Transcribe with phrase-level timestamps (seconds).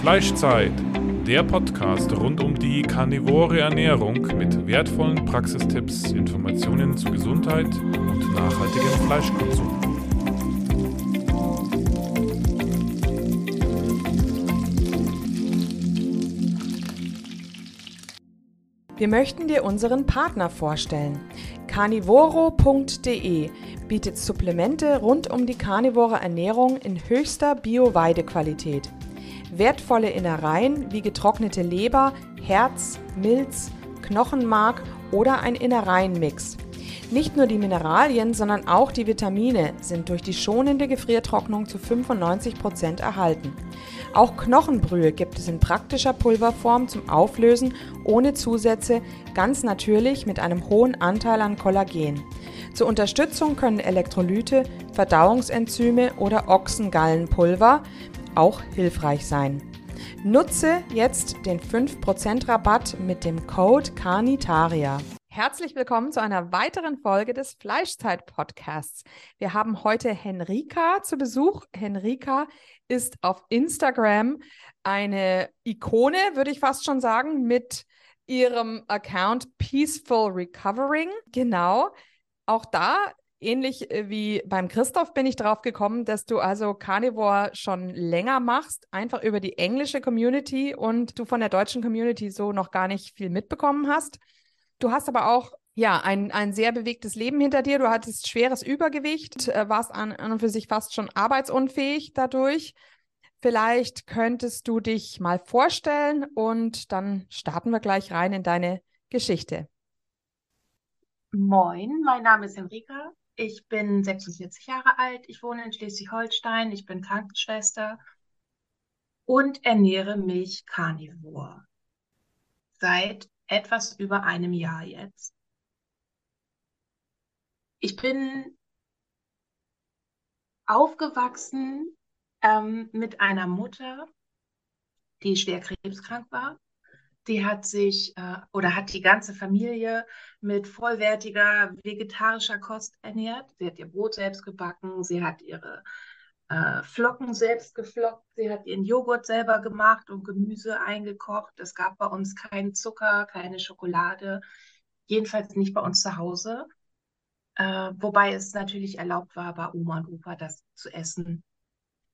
[0.00, 0.72] Fleischzeit,
[1.26, 8.88] der Podcast rund um die karnivore Ernährung mit wertvollen Praxistipps, Informationen zu Gesundheit und nachhaltigem
[9.06, 9.80] Fleischkonsum.
[18.96, 21.20] Wir möchten dir unseren Partner vorstellen.
[21.66, 23.50] Carnivoro.de
[23.86, 28.90] bietet Supplemente rund um die karnivore Ernährung in höchster Bio-Weidequalität.
[29.60, 36.56] Wertvolle Innereien wie getrocknete Leber, Herz, Milz, Knochenmark oder ein Innereienmix.
[37.10, 43.02] Nicht nur die Mineralien, sondern auch die Vitamine sind durch die schonende Gefriertrocknung zu 95%
[43.02, 43.52] erhalten.
[44.14, 47.74] Auch Knochenbrühe gibt es in praktischer Pulverform zum Auflösen
[48.04, 49.02] ohne Zusätze,
[49.34, 52.24] ganz natürlich mit einem hohen Anteil an Kollagen.
[52.72, 54.62] Zur Unterstützung können Elektrolyte,
[54.94, 57.82] Verdauungsenzyme oder Ochsengallenpulver
[58.34, 59.62] auch hilfreich sein.
[60.24, 64.98] Nutze jetzt den 5% Rabatt mit dem Code CARNITARIA.
[65.28, 69.04] Herzlich willkommen zu einer weiteren Folge des Fleischzeit-Podcasts.
[69.38, 71.64] Wir haben heute Henrika zu Besuch.
[71.72, 72.48] Henrika
[72.88, 74.38] ist auf Instagram
[74.82, 77.84] eine Ikone, würde ich fast schon sagen, mit
[78.26, 81.10] ihrem Account Peaceful Recovering.
[81.28, 81.90] Genau.
[82.46, 82.96] Auch da
[83.40, 88.40] ähnlich äh, wie beim Christoph bin ich drauf gekommen, dass du also Carnivore schon länger
[88.40, 92.88] machst, einfach über die englische Community und du von der deutschen Community so noch gar
[92.88, 94.18] nicht viel mitbekommen hast.
[94.78, 97.78] Du hast aber auch ja, ein, ein sehr bewegtes Leben hinter dir.
[97.78, 102.74] Du hattest schweres Übergewicht, äh, warst an, an und für sich fast schon arbeitsunfähig dadurch.
[103.40, 109.68] Vielleicht könntest du dich mal vorstellen und dann starten wir gleich rein in deine Geschichte.
[111.32, 113.12] Moin, mein Name ist Enrika.
[113.42, 115.24] Ich bin 46 Jahre alt.
[115.26, 116.72] Ich wohne in Schleswig-Holstein.
[116.72, 117.98] Ich bin Krankenschwester
[119.24, 121.66] und ernähre mich karnivor.
[122.74, 125.32] Seit etwas über einem Jahr jetzt.
[127.78, 128.58] Ich bin
[130.66, 131.96] aufgewachsen
[132.42, 134.06] ähm, mit einer Mutter,
[135.22, 136.60] die schwer krebskrank war.
[137.26, 140.06] Die hat sich äh, oder hat die ganze Familie
[140.40, 143.50] mit vollwertiger vegetarischer Kost ernährt.
[143.58, 145.82] Sie hat ihr Brot selbst gebacken, sie hat ihre
[146.48, 148.24] äh, Flocken selbst geflockt.
[148.36, 151.58] Sie hat ihren Joghurt selber gemacht und Gemüse eingekocht.
[151.60, 154.40] Es gab bei uns keinen Zucker, keine Schokolade,
[155.06, 156.66] jedenfalls nicht bei uns zu Hause.
[157.54, 161.44] Äh, wobei es natürlich erlaubt war, bei Oma und Opa das zu essen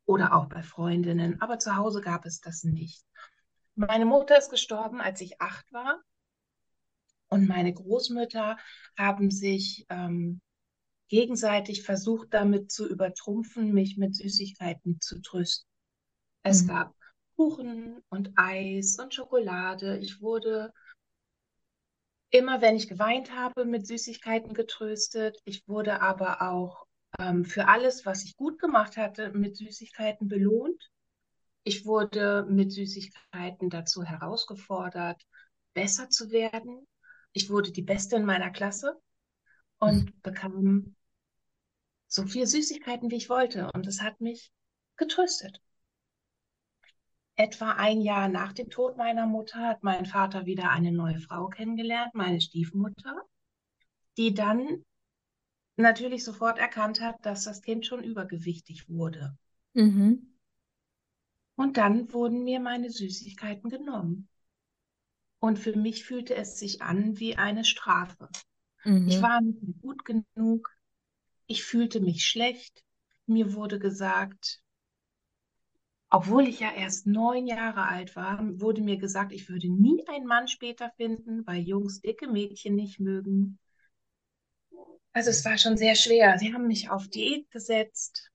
[0.04, 1.40] oder auch bei Freundinnen.
[1.40, 3.04] Aber zu Hause gab es das nicht.
[3.76, 6.02] Meine Mutter ist gestorben, als ich acht war.
[7.28, 8.56] Und meine Großmütter
[8.96, 10.40] haben sich ähm,
[11.08, 15.68] gegenseitig versucht damit zu übertrumpfen, mich mit Süßigkeiten zu trösten.
[16.42, 16.68] Es mhm.
[16.68, 16.94] gab
[17.36, 19.98] Kuchen und Eis und Schokolade.
[19.98, 20.72] Ich wurde
[22.30, 25.38] immer, wenn ich geweint habe, mit Süßigkeiten getröstet.
[25.44, 26.86] Ich wurde aber auch
[27.18, 30.90] ähm, für alles, was ich gut gemacht hatte, mit Süßigkeiten belohnt.
[31.68, 35.20] Ich wurde mit Süßigkeiten dazu herausgefordert,
[35.74, 36.86] besser zu werden.
[37.32, 38.94] Ich wurde die Beste in meiner Klasse
[39.78, 40.20] und mhm.
[40.22, 40.94] bekam
[42.06, 43.68] so viel Süßigkeiten, wie ich wollte.
[43.74, 44.52] Und es hat mich
[44.96, 45.60] getröstet.
[47.34, 51.48] Etwa ein Jahr nach dem Tod meiner Mutter hat mein Vater wieder eine neue Frau
[51.48, 53.22] kennengelernt, meine Stiefmutter,
[54.16, 54.84] die dann
[55.74, 59.36] natürlich sofort erkannt hat, dass das Kind schon übergewichtig wurde.
[59.74, 60.35] Mhm.
[61.56, 64.28] Und dann wurden mir meine Süßigkeiten genommen.
[65.40, 68.28] Und für mich fühlte es sich an wie eine Strafe.
[68.84, 69.08] Mhm.
[69.08, 70.76] Ich war nicht gut genug.
[71.46, 72.84] Ich fühlte mich schlecht.
[73.26, 74.60] Mir wurde gesagt,
[76.08, 80.26] obwohl ich ja erst neun Jahre alt war, wurde mir gesagt, ich würde nie einen
[80.26, 83.58] Mann später finden, weil Jungs dicke Mädchen nicht mögen.
[85.12, 86.38] Also es war schon sehr schwer.
[86.38, 88.30] Sie haben mich auf Diät gesetzt.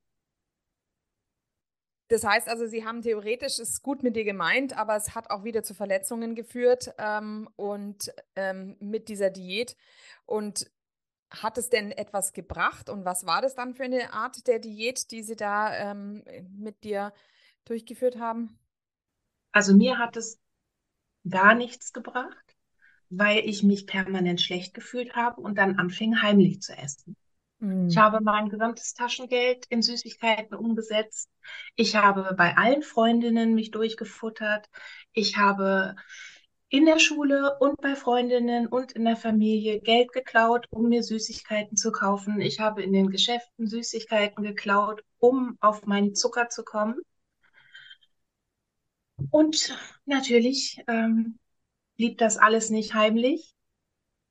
[2.12, 5.46] Das heißt also, Sie haben theoretisch es gut mit dir gemeint, aber es hat auch
[5.46, 9.78] wieder zu Verletzungen geführt ähm, und ähm, mit dieser Diät.
[10.26, 10.70] Und
[11.30, 15.10] hat es denn etwas gebracht und was war das dann für eine Art der Diät,
[15.12, 17.14] die Sie da ähm, mit dir
[17.64, 18.60] durchgeführt haben?
[19.54, 20.38] Also mir hat es
[21.30, 22.58] gar nichts gebracht,
[23.10, 27.16] weil ich mich permanent schlecht gefühlt habe und dann anfing heimlich zu essen.
[27.62, 27.88] Mhm.
[27.88, 31.30] Ich habe mein gesamtes Taschengeld in Süßigkeiten umgesetzt.
[31.76, 34.68] Ich habe bei allen Freundinnen mich durchgefuttert.
[35.14, 35.96] Ich habe
[36.70, 41.78] in der Schule und bei Freundinnen und in der Familie Geld geklaut, um mir Süßigkeiten
[41.78, 42.42] zu kaufen.
[42.42, 47.02] Ich habe in den Geschäften Süßigkeiten geklaut, um auf meinen Zucker zu kommen.
[49.30, 51.38] Und natürlich ähm,
[51.96, 53.54] blieb das alles nicht heimlich,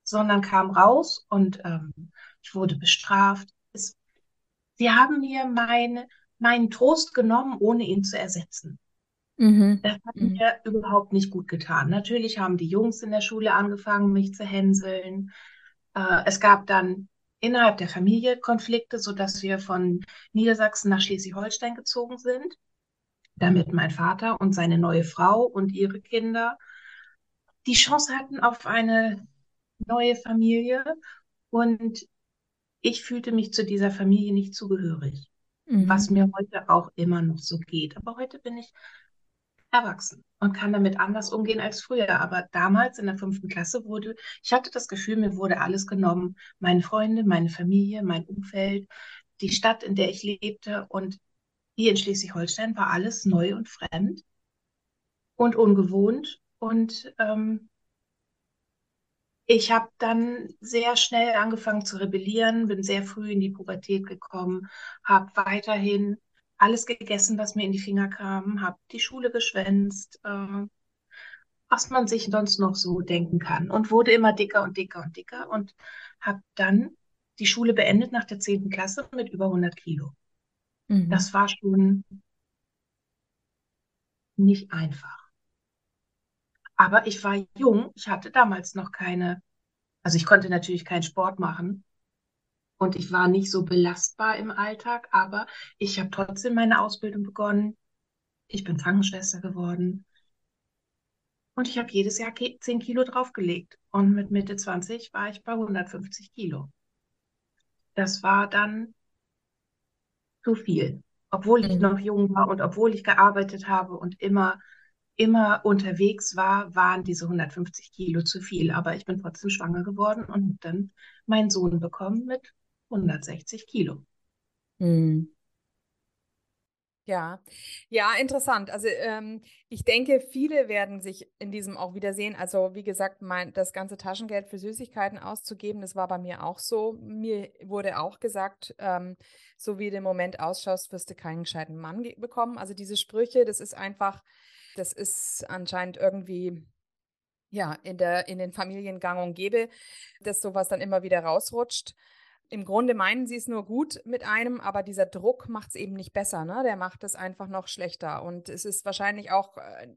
[0.03, 2.11] sondern kam raus und ähm,
[2.43, 3.49] ich wurde bestraft.
[3.73, 3.97] Es,
[4.77, 6.09] sie haben mir meine,
[6.39, 8.79] meinen Trost genommen, ohne ihn zu ersetzen.
[9.39, 9.83] Mhm.
[9.83, 10.37] Das hat Mhm.
[10.37, 11.89] mir überhaupt nicht gut getan.
[11.91, 15.33] Natürlich haben die Jungs in der Schule angefangen, mich zu hänseln.
[15.95, 17.09] Äh, es gab dann
[17.41, 22.57] innerhalb der Familie Konflikte, sodass wir von Niedersachsen nach Schleswig-Holstein gezogen sind,
[23.37, 26.59] damit mein Vater und seine neue Frau und ihre Kinder
[27.67, 29.27] die Chance hatten auf eine
[29.87, 30.85] neue Familie.
[31.51, 32.01] Und
[32.83, 35.29] ich fühlte mich zu dieser Familie nicht zugehörig,
[35.87, 36.15] was Mhm.
[36.15, 37.97] mir heute auch immer noch so geht.
[37.97, 38.73] Aber heute bin ich
[39.73, 42.21] erwachsen und kann damit anders umgehen als früher.
[42.21, 46.37] Aber damals in der fünften Klasse wurde, ich hatte das Gefühl, mir wurde alles genommen.
[46.61, 48.89] Meine Freunde, meine Familie, mein Umfeld,
[49.41, 50.87] die Stadt, in der ich lebte.
[50.89, 51.19] Und
[51.77, 54.23] hier in Schleswig-Holstein war alles neu und fremd
[55.37, 56.41] und ungewohnt.
[56.59, 57.70] Und ähm,
[59.53, 64.69] ich habe dann sehr schnell angefangen zu rebellieren, bin sehr früh in die Pubertät gekommen,
[65.03, 66.19] habe weiterhin
[66.57, 70.67] alles gegessen, was mir in die Finger kam, habe die Schule geschwänzt, äh,
[71.69, 75.17] was man sich sonst noch so denken kann und wurde immer dicker und dicker und
[75.17, 75.75] dicker und
[76.21, 76.91] habe dann
[77.41, 80.13] die Schule beendet nach der zehnten Klasse mit über 100 Kilo.
[80.89, 81.11] Mhm.
[81.11, 82.05] Das war schon
[84.37, 85.20] nicht einfach.
[86.81, 89.43] Aber ich war jung, ich hatte damals noch keine,
[90.05, 91.85] also ich konnte natürlich keinen Sport machen
[92.79, 95.47] und ich war nicht so belastbar im Alltag, aber
[95.79, 97.77] ich habe trotzdem meine Ausbildung begonnen.
[98.49, 100.05] Ich bin Krankenschwester geworden
[101.55, 103.79] und ich habe jedes Jahr ke- 10 Kilo draufgelegt.
[103.93, 106.69] Und mit Mitte 20 war ich bei 150 Kilo.
[107.95, 108.95] Das war dann
[110.45, 111.03] zu viel.
[111.31, 111.81] Obwohl ich Mhm.
[111.81, 114.59] noch jung war und obwohl ich gearbeitet habe und immer,
[115.21, 118.71] immer unterwegs war, waren diese 150 Kilo zu viel.
[118.71, 120.93] Aber ich bin trotzdem schwanger geworden und dann
[121.27, 122.55] meinen Sohn bekommen mit
[122.91, 124.05] 160 Kilo.
[124.79, 125.31] Mhm.
[127.07, 127.41] Ja,
[127.89, 128.71] ja, interessant.
[128.71, 132.37] Also ähm, ich denke, viele werden sich in diesem auch wiedersehen.
[132.37, 136.59] Also wie gesagt, mein, das ganze Taschengeld für Süßigkeiten auszugeben, das war bei mir auch
[136.61, 136.93] so.
[137.01, 139.17] Mir wurde auch gesagt, ähm,
[139.57, 142.59] so wie du im Moment ausschaust, wirst du keinen gescheiten Mann bekommen.
[142.59, 144.23] Also diese Sprüche, das ist einfach,
[144.81, 146.67] das ist anscheinend irgendwie
[147.51, 149.69] ja in der in den Familien gang und gäbe,
[150.21, 151.95] dass sowas dann immer wieder rausrutscht.
[152.49, 155.93] Im Grunde meinen sie es nur gut mit einem, aber dieser Druck macht es eben
[155.93, 156.63] nicht besser, ne?
[156.65, 158.25] Der macht es einfach noch schlechter.
[158.25, 159.89] Und es ist wahrscheinlich auch äh,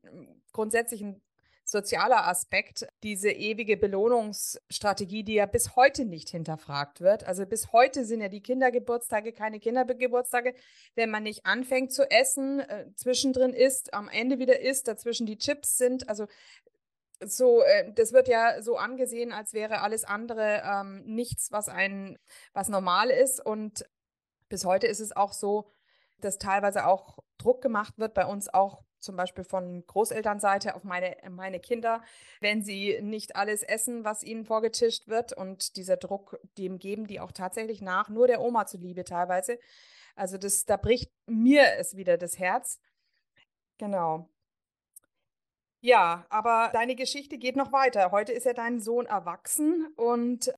[0.52, 1.20] grundsätzlich ein
[1.74, 7.26] sozialer Aspekt, diese ewige Belohnungsstrategie, die ja bis heute nicht hinterfragt wird.
[7.26, 10.54] Also bis heute sind ja die Kindergeburtstage keine Kindergeburtstage,
[10.96, 15.38] wenn man nicht anfängt zu essen, äh, zwischendrin isst, am Ende wieder isst, dazwischen die
[15.38, 16.08] Chips sind.
[16.08, 16.28] Also
[17.26, 22.20] so, äh, das wird ja so angesehen, als wäre alles andere ähm, nichts, was ein,
[22.54, 23.44] was normal ist.
[23.44, 23.84] Und
[24.48, 25.72] bis heute ist es auch so,
[26.20, 31.18] dass teilweise auch Druck gemacht wird, bei uns auch zum Beispiel von Großelternseite auf meine,
[31.30, 32.02] meine Kinder,
[32.40, 35.34] wenn sie nicht alles essen, was ihnen vorgetischt wird.
[35.34, 39.60] Und dieser Druck, dem geben die auch tatsächlich nach, nur der Oma zuliebe teilweise.
[40.16, 42.80] Also das, da bricht mir es wieder das Herz.
[43.78, 44.30] Genau.
[45.82, 48.12] Ja, aber deine Geschichte geht noch weiter.
[48.12, 50.54] Heute ist ja dein Sohn erwachsen und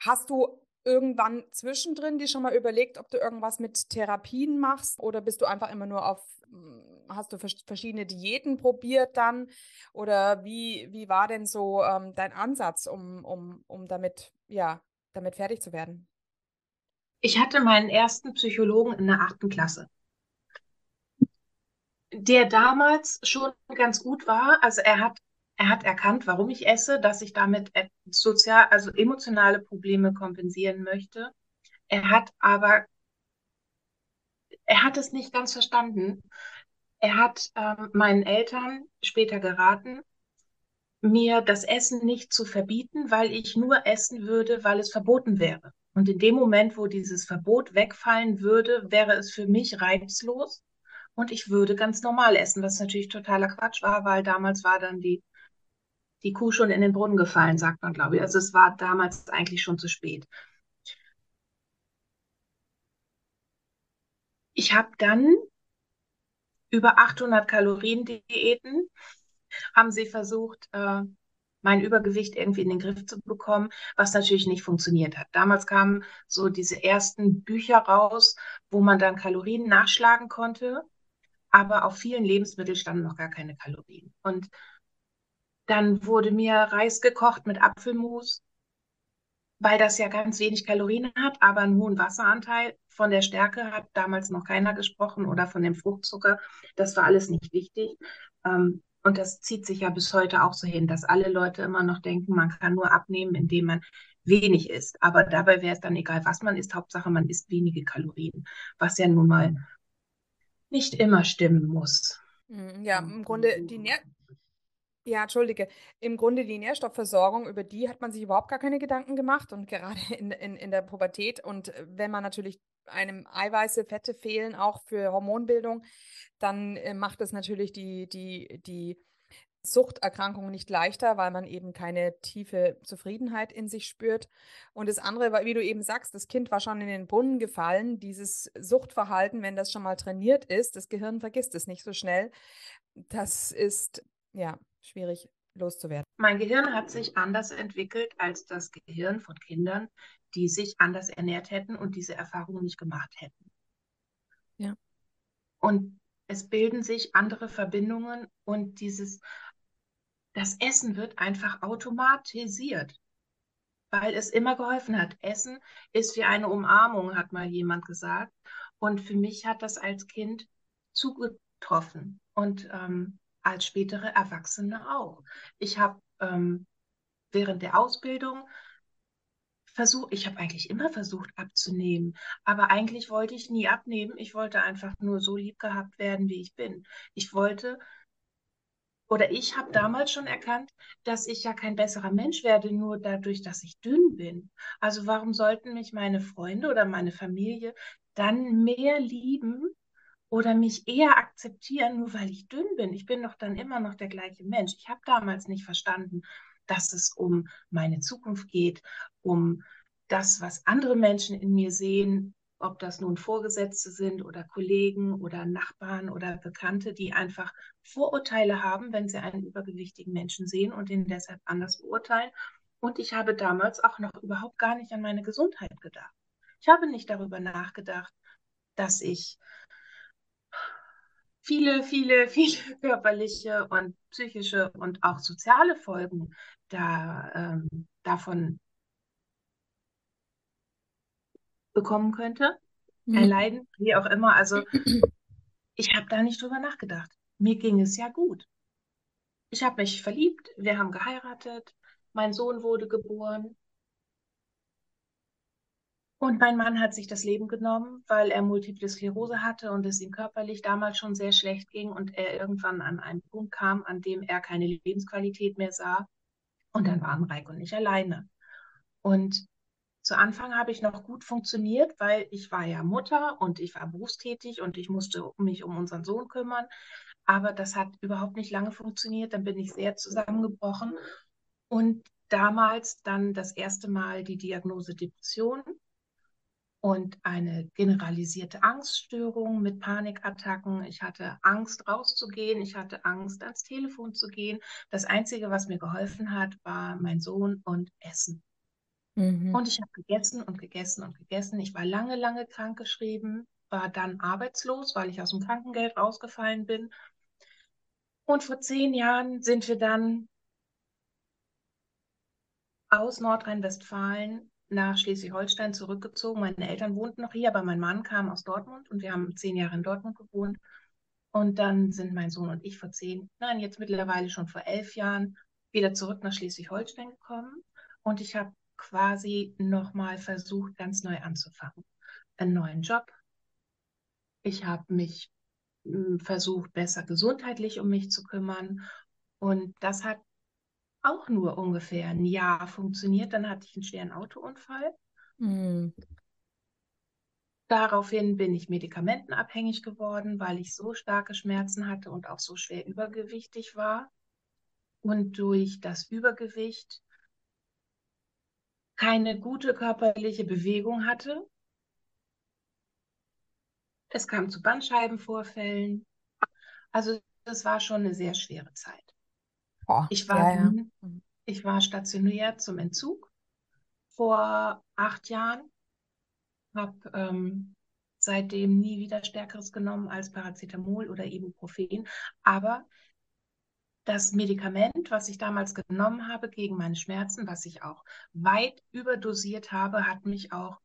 [0.00, 5.20] hast du irgendwann zwischendrin dir schon mal überlegt, ob du irgendwas mit Therapien machst oder
[5.20, 9.48] bist du einfach immer nur auf, mm, hast du vers verschiedene Diäten probiert dann
[9.92, 14.80] oder wie, wie war denn so ähm, dein Ansatz, um, um, um damit, ja,
[15.12, 16.06] damit fertig zu werden?
[17.22, 19.88] Ich hatte meinen ersten Psychologen in der achten Klasse,
[22.12, 24.58] der damals schon ganz gut war.
[24.62, 25.18] Also er hat,
[25.56, 27.70] er hat erkannt, warum ich esse, dass ich damit
[28.06, 31.30] sozial, also emotionale Probleme kompensieren möchte.
[31.88, 32.86] Er hat aber,
[34.66, 36.22] er hat es nicht ganz verstanden.
[36.98, 40.00] Er hat ähm, meinen Eltern später geraten,
[41.02, 45.72] mir das Essen nicht zu verbieten, weil ich nur essen würde, weil es verboten wäre.
[45.92, 50.62] Und in dem Moment, wo dieses Verbot wegfallen würde, wäre es für mich reizlos
[51.14, 55.00] und ich würde ganz normal essen, was natürlich totaler Quatsch war, weil damals war dann
[55.00, 55.22] die,
[56.24, 58.22] die Kuh schon in den Brunnen gefallen, sagt man, glaube ich.
[58.22, 60.26] Also es war damals eigentlich schon zu spät.
[64.54, 65.32] Ich habe dann
[66.70, 68.88] über 800 Kalorien Diäten,
[69.74, 71.02] haben sie versucht, äh,
[71.62, 75.28] mein Übergewicht irgendwie in den Griff zu bekommen, was natürlich nicht funktioniert hat.
[75.32, 78.36] Damals kamen so diese ersten Bücher raus,
[78.70, 80.82] wo man dann Kalorien nachschlagen konnte.
[81.50, 84.14] aber auf vielen Lebensmitteln standen noch gar keine Kalorien.
[84.22, 84.48] Und
[85.66, 88.42] dann wurde mir Reis gekocht mit Apfelmus,
[89.58, 92.76] weil das ja ganz wenig Kalorien hat, aber einen hohen Wasseranteil.
[92.88, 96.38] Von der Stärke hat damals noch keiner gesprochen oder von dem Fruchtzucker.
[96.76, 97.96] Das war alles nicht wichtig.
[98.44, 101.82] Ähm, und das zieht sich ja bis heute auch so hin, dass alle Leute immer
[101.82, 103.80] noch denken, man kann nur abnehmen, indem man
[104.24, 104.96] wenig isst.
[105.02, 106.74] Aber dabei wäre es dann egal, was man isst.
[106.74, 108.44] Hauptsache, man isst wenige Kalorien,
[108.78, 109.54] was ja nun mal
[110.70, 112.20] nicht immer stimmen muss.
[112.48, 113.98] Hm, ja, im Grunde die Nähr
[115.04, 115.68] ja, entschuldige.
[116.00, 119.68] Im Grunde die Nährstoffversorgung, über die hat man sich überhaupt gar keine Gedanken gemacht und
[119.68, 124.54] gerade in, in, in der Pubertät und äh, wenn man natürlich einem Eiweiße, Fette fehlen,
[124.54, 125.82] auch für Hormonbildung,
[126.38, 128.98] dann äh, macht es natürlich die, die, die
[129.62, 134.28] Suchterkrankung nicht leichter, weil man eben keine tiefe Zufriedenheit in sich spürt.
[134.74, 137.98] Und das andere, wie du eben sagst, das Kind war schon in den Brunnen gefallen.
[137.98, 142.30] Dieses Suchtverhalten, wenn das schon mal trainiert ist, das Gehirn vergisst es nicht so schnell.
[142.94, 146.04] Das ist ja schwierig loszuwerden.
[146.16, 149.88] Mein Gehirn hat sich anders entwickelt als das Gehirn von Kindern,
[150.34, 153.50] die sich anders ernährt hätten und diese Erfahrung nicht gemacht hätten.
[154.58, 154.74] Ja.
[155.60, 159.20] Und es bilden sich andere Verbindungen und dieses
[160.34, 163.00] das Essen wird einfach automatisiert,
[163.90, 165.16] weil es immer geholfen hat.
[165.20, 165.60] Essen
[165.92, 168.32] ist wie eine Umarmung, hat mal jemand gesagt.
[168.80, 170.48] Und für mich hat das als Kind
[170.92, 175.22] zugetroffen und ähm, als spätere Erwachsene auch.
[175.58, 176.66] Ich habe ähm,
[177.32, 178.48] während der Ausbildung
[179.74, 184.14] versucht, ich habe eigentlich immer versucht abzunehmen, aber eigentlich wollte ich nie abnehmen.
[184.16, 186.84] Ich wollte einfach nur so lieb gehabt werden, wie ich bin.
[187.14, 187.78] Ich wollte
[189.08, 190.70] oder ich habe damals schon erkannt,
[191.04, 194.50] dass ich ja kein besserer Mensch werde, nur dadurch, dass ich dünn bin.
[194.80, 197.74] Also warum sollten mich meine Freunde oder meine Familie
[198.14, 199.74] dann mehr lieben
[200.34, 202.92] oder mich eher akzeptieren, nur weil ich dünn bin?
[202.92, 204.72] Ich bin doch dann immer noch der gleiche Mensch.
[204.76, 206.22] Ich habe damals nicht verstanden,
[206.66, 208.82] dass es um meine Zukunft geht,
[209.22, 209.62] um
[210.08, 215.44] das, was andere Menschen in mir sehen, ob das nun Vorgesetzte sind oder Kollegen oder
[215.46, 217.52] Nachbarn oder Bekannte, die einfach
[217.84, 222.32] Vorurteile haben, wenn sie einen übergewichtigen Menschen sehen und ihn deshalb anders beurteilen.
[222.80, 226.12] Und ich habe damals auch noch überhaupt gar nicht an meine Gesundheit gedacht.
[226.60, 228.12] Ich habe nicht darüber nachgedacht,
[228.74, 229.38] dass ich
[231.44, 236.34] viele, viele, viele körperliche und psychische und auch soziale Folgen
[236.68, 238.58] da, ähm, davon
[241.72, 242.56] bekommen könnte,
[243.04, 243.14] mhm.
[243.14, 244.34] erleiden, wie auch immer.
[244.34, 244.62] Also
[245.76, 247.10] ich habe da nicht drüber nachgedacht.
[247.38, 248.46] Mir ging es ja gut.
[249.50, 251.74] Ich habe mich verliebt, wir haben geheiratet,
[252.12, 253.56] mein Sohn wurde geboren.
[256.24, 260.00] Und mein Mann hat sich das Leben genommen, weil er Multiple Sklerose hatte und es
[260.00, 264.00] ihm körperlich damals schon sehr schlecht ging und er irgendwann an einen Punkt kam, an
[264.00, 266.08] dem er keine Lebensqualität mehr sah.
[266.72, 268.26] Und dann waren Reik und ich alleine.
[269.02, 269.46] Und
[270.00, 273.86] zu Anfang habe ich noch gut funktioniert, weil ich war ja Mutter und ich war
[273.86, 276.64] berufstätig und ich musste mich um unseren Sohn kümmern.
[277.26, 279.34] Aber das hat überhaupt nicht lange funktioniert.
[279.34, 280.94] Dann bin ich sehr zusammengebrochen
[281.68, 285.62] und damals dann das erste Mal die Diagnose Depression
[286.84, 290.84] und eine generalisierte Angststörung mit Panikattacken.
[290.84, 294.58] Ich hatte Angst rauszugehen, ich hatte Angst ans Telefon zu gehen.
[294.90, 298.42] Das Einzige, was mir geholfen hat, war mein Sohn und Essen.
[299.14, 299.54] Mhm.
[299.54, 301.58] Und ich habe gegessen und gegessen und gegessen.
[301.58, 306.92] Ich war lange, lange krankgeschrieben, war dann arbeitslos, weil ich aus dem Krankengeld rausgefallen bin.
[308.26, 310.28] Und vor zehn Jahren sind wir dann
[312.90, 316.40] aus Nordrhein-Westfalen nach Schleswig-Holstein zurückgezogen.
[316.40, 319.56] Meine Eltern wohnten noch hier, aber mein Mann kam aus Dortmund und wir haben zehn
[319.56, 320.58] Jahre in Dortmund gewohnt.
[321.32, 324.94] Und dann sind mein Sohn und ich vor zehn, nein, jetzt mittlerweile schon vor elf
[324.94, 325.36] Jahren
[325.72, 327.62] wieder zurück nach Schleswig-Holstein gekommen.
[328.02, 331.84] Und ich habe quasi nochmal versucht, ganz neu anzufangen.
[332.36, 333.10] Einen neuen Job.
[334.42, 335.30] Ich habe mich
[335.84, 338.80] hm, versucht, besser gesundheitlich um mich zu kümmern.
[339.38, 340.18] Und das hat
[341.04, 343.32] auch nur ungefähr ein Jahr funktioniert.
[343.32, 344.94] Dann hatte ich einen schweren Autounfall.
[345.38, 345.92] Mhm.
[347.68, 352.86] Daraufhin bin ich medikamentenabhängig geworden, weil ich so starke Schmerzen hatte und auch so schwer
[352.86, 354.10] übergewichtig war.
[355.02, 357.02] Und durch das Übergewicht
[358.96, 361.46] keine gute körperliche Bewegung hatte.
[364.08, 366.06] Es kam zu Bandscheibenvorfällen.
[366.92, 369.03] Also das war schon eine sehr schwere Zeit.
[369.86, 371.08] Oh, ich, war ja, ja.
[371.46, 373.30] ich war stationiert zum Entzug
[374.08, 375.70] vor acht Jahren,
[376.74, 377.74] habe ähm,
[378.18, 382.06] seitdem nie wieder Stärkeres genommen als Paracetamol oder Ibuprofen.
[382.42, 382.86] Aber
[384.04, 389.72] das Medikament, was ich damals genommen habe gegen meine Schmerzen, was ich auch weit überdosiert
[389.72, 390.80] habe, hat mich auch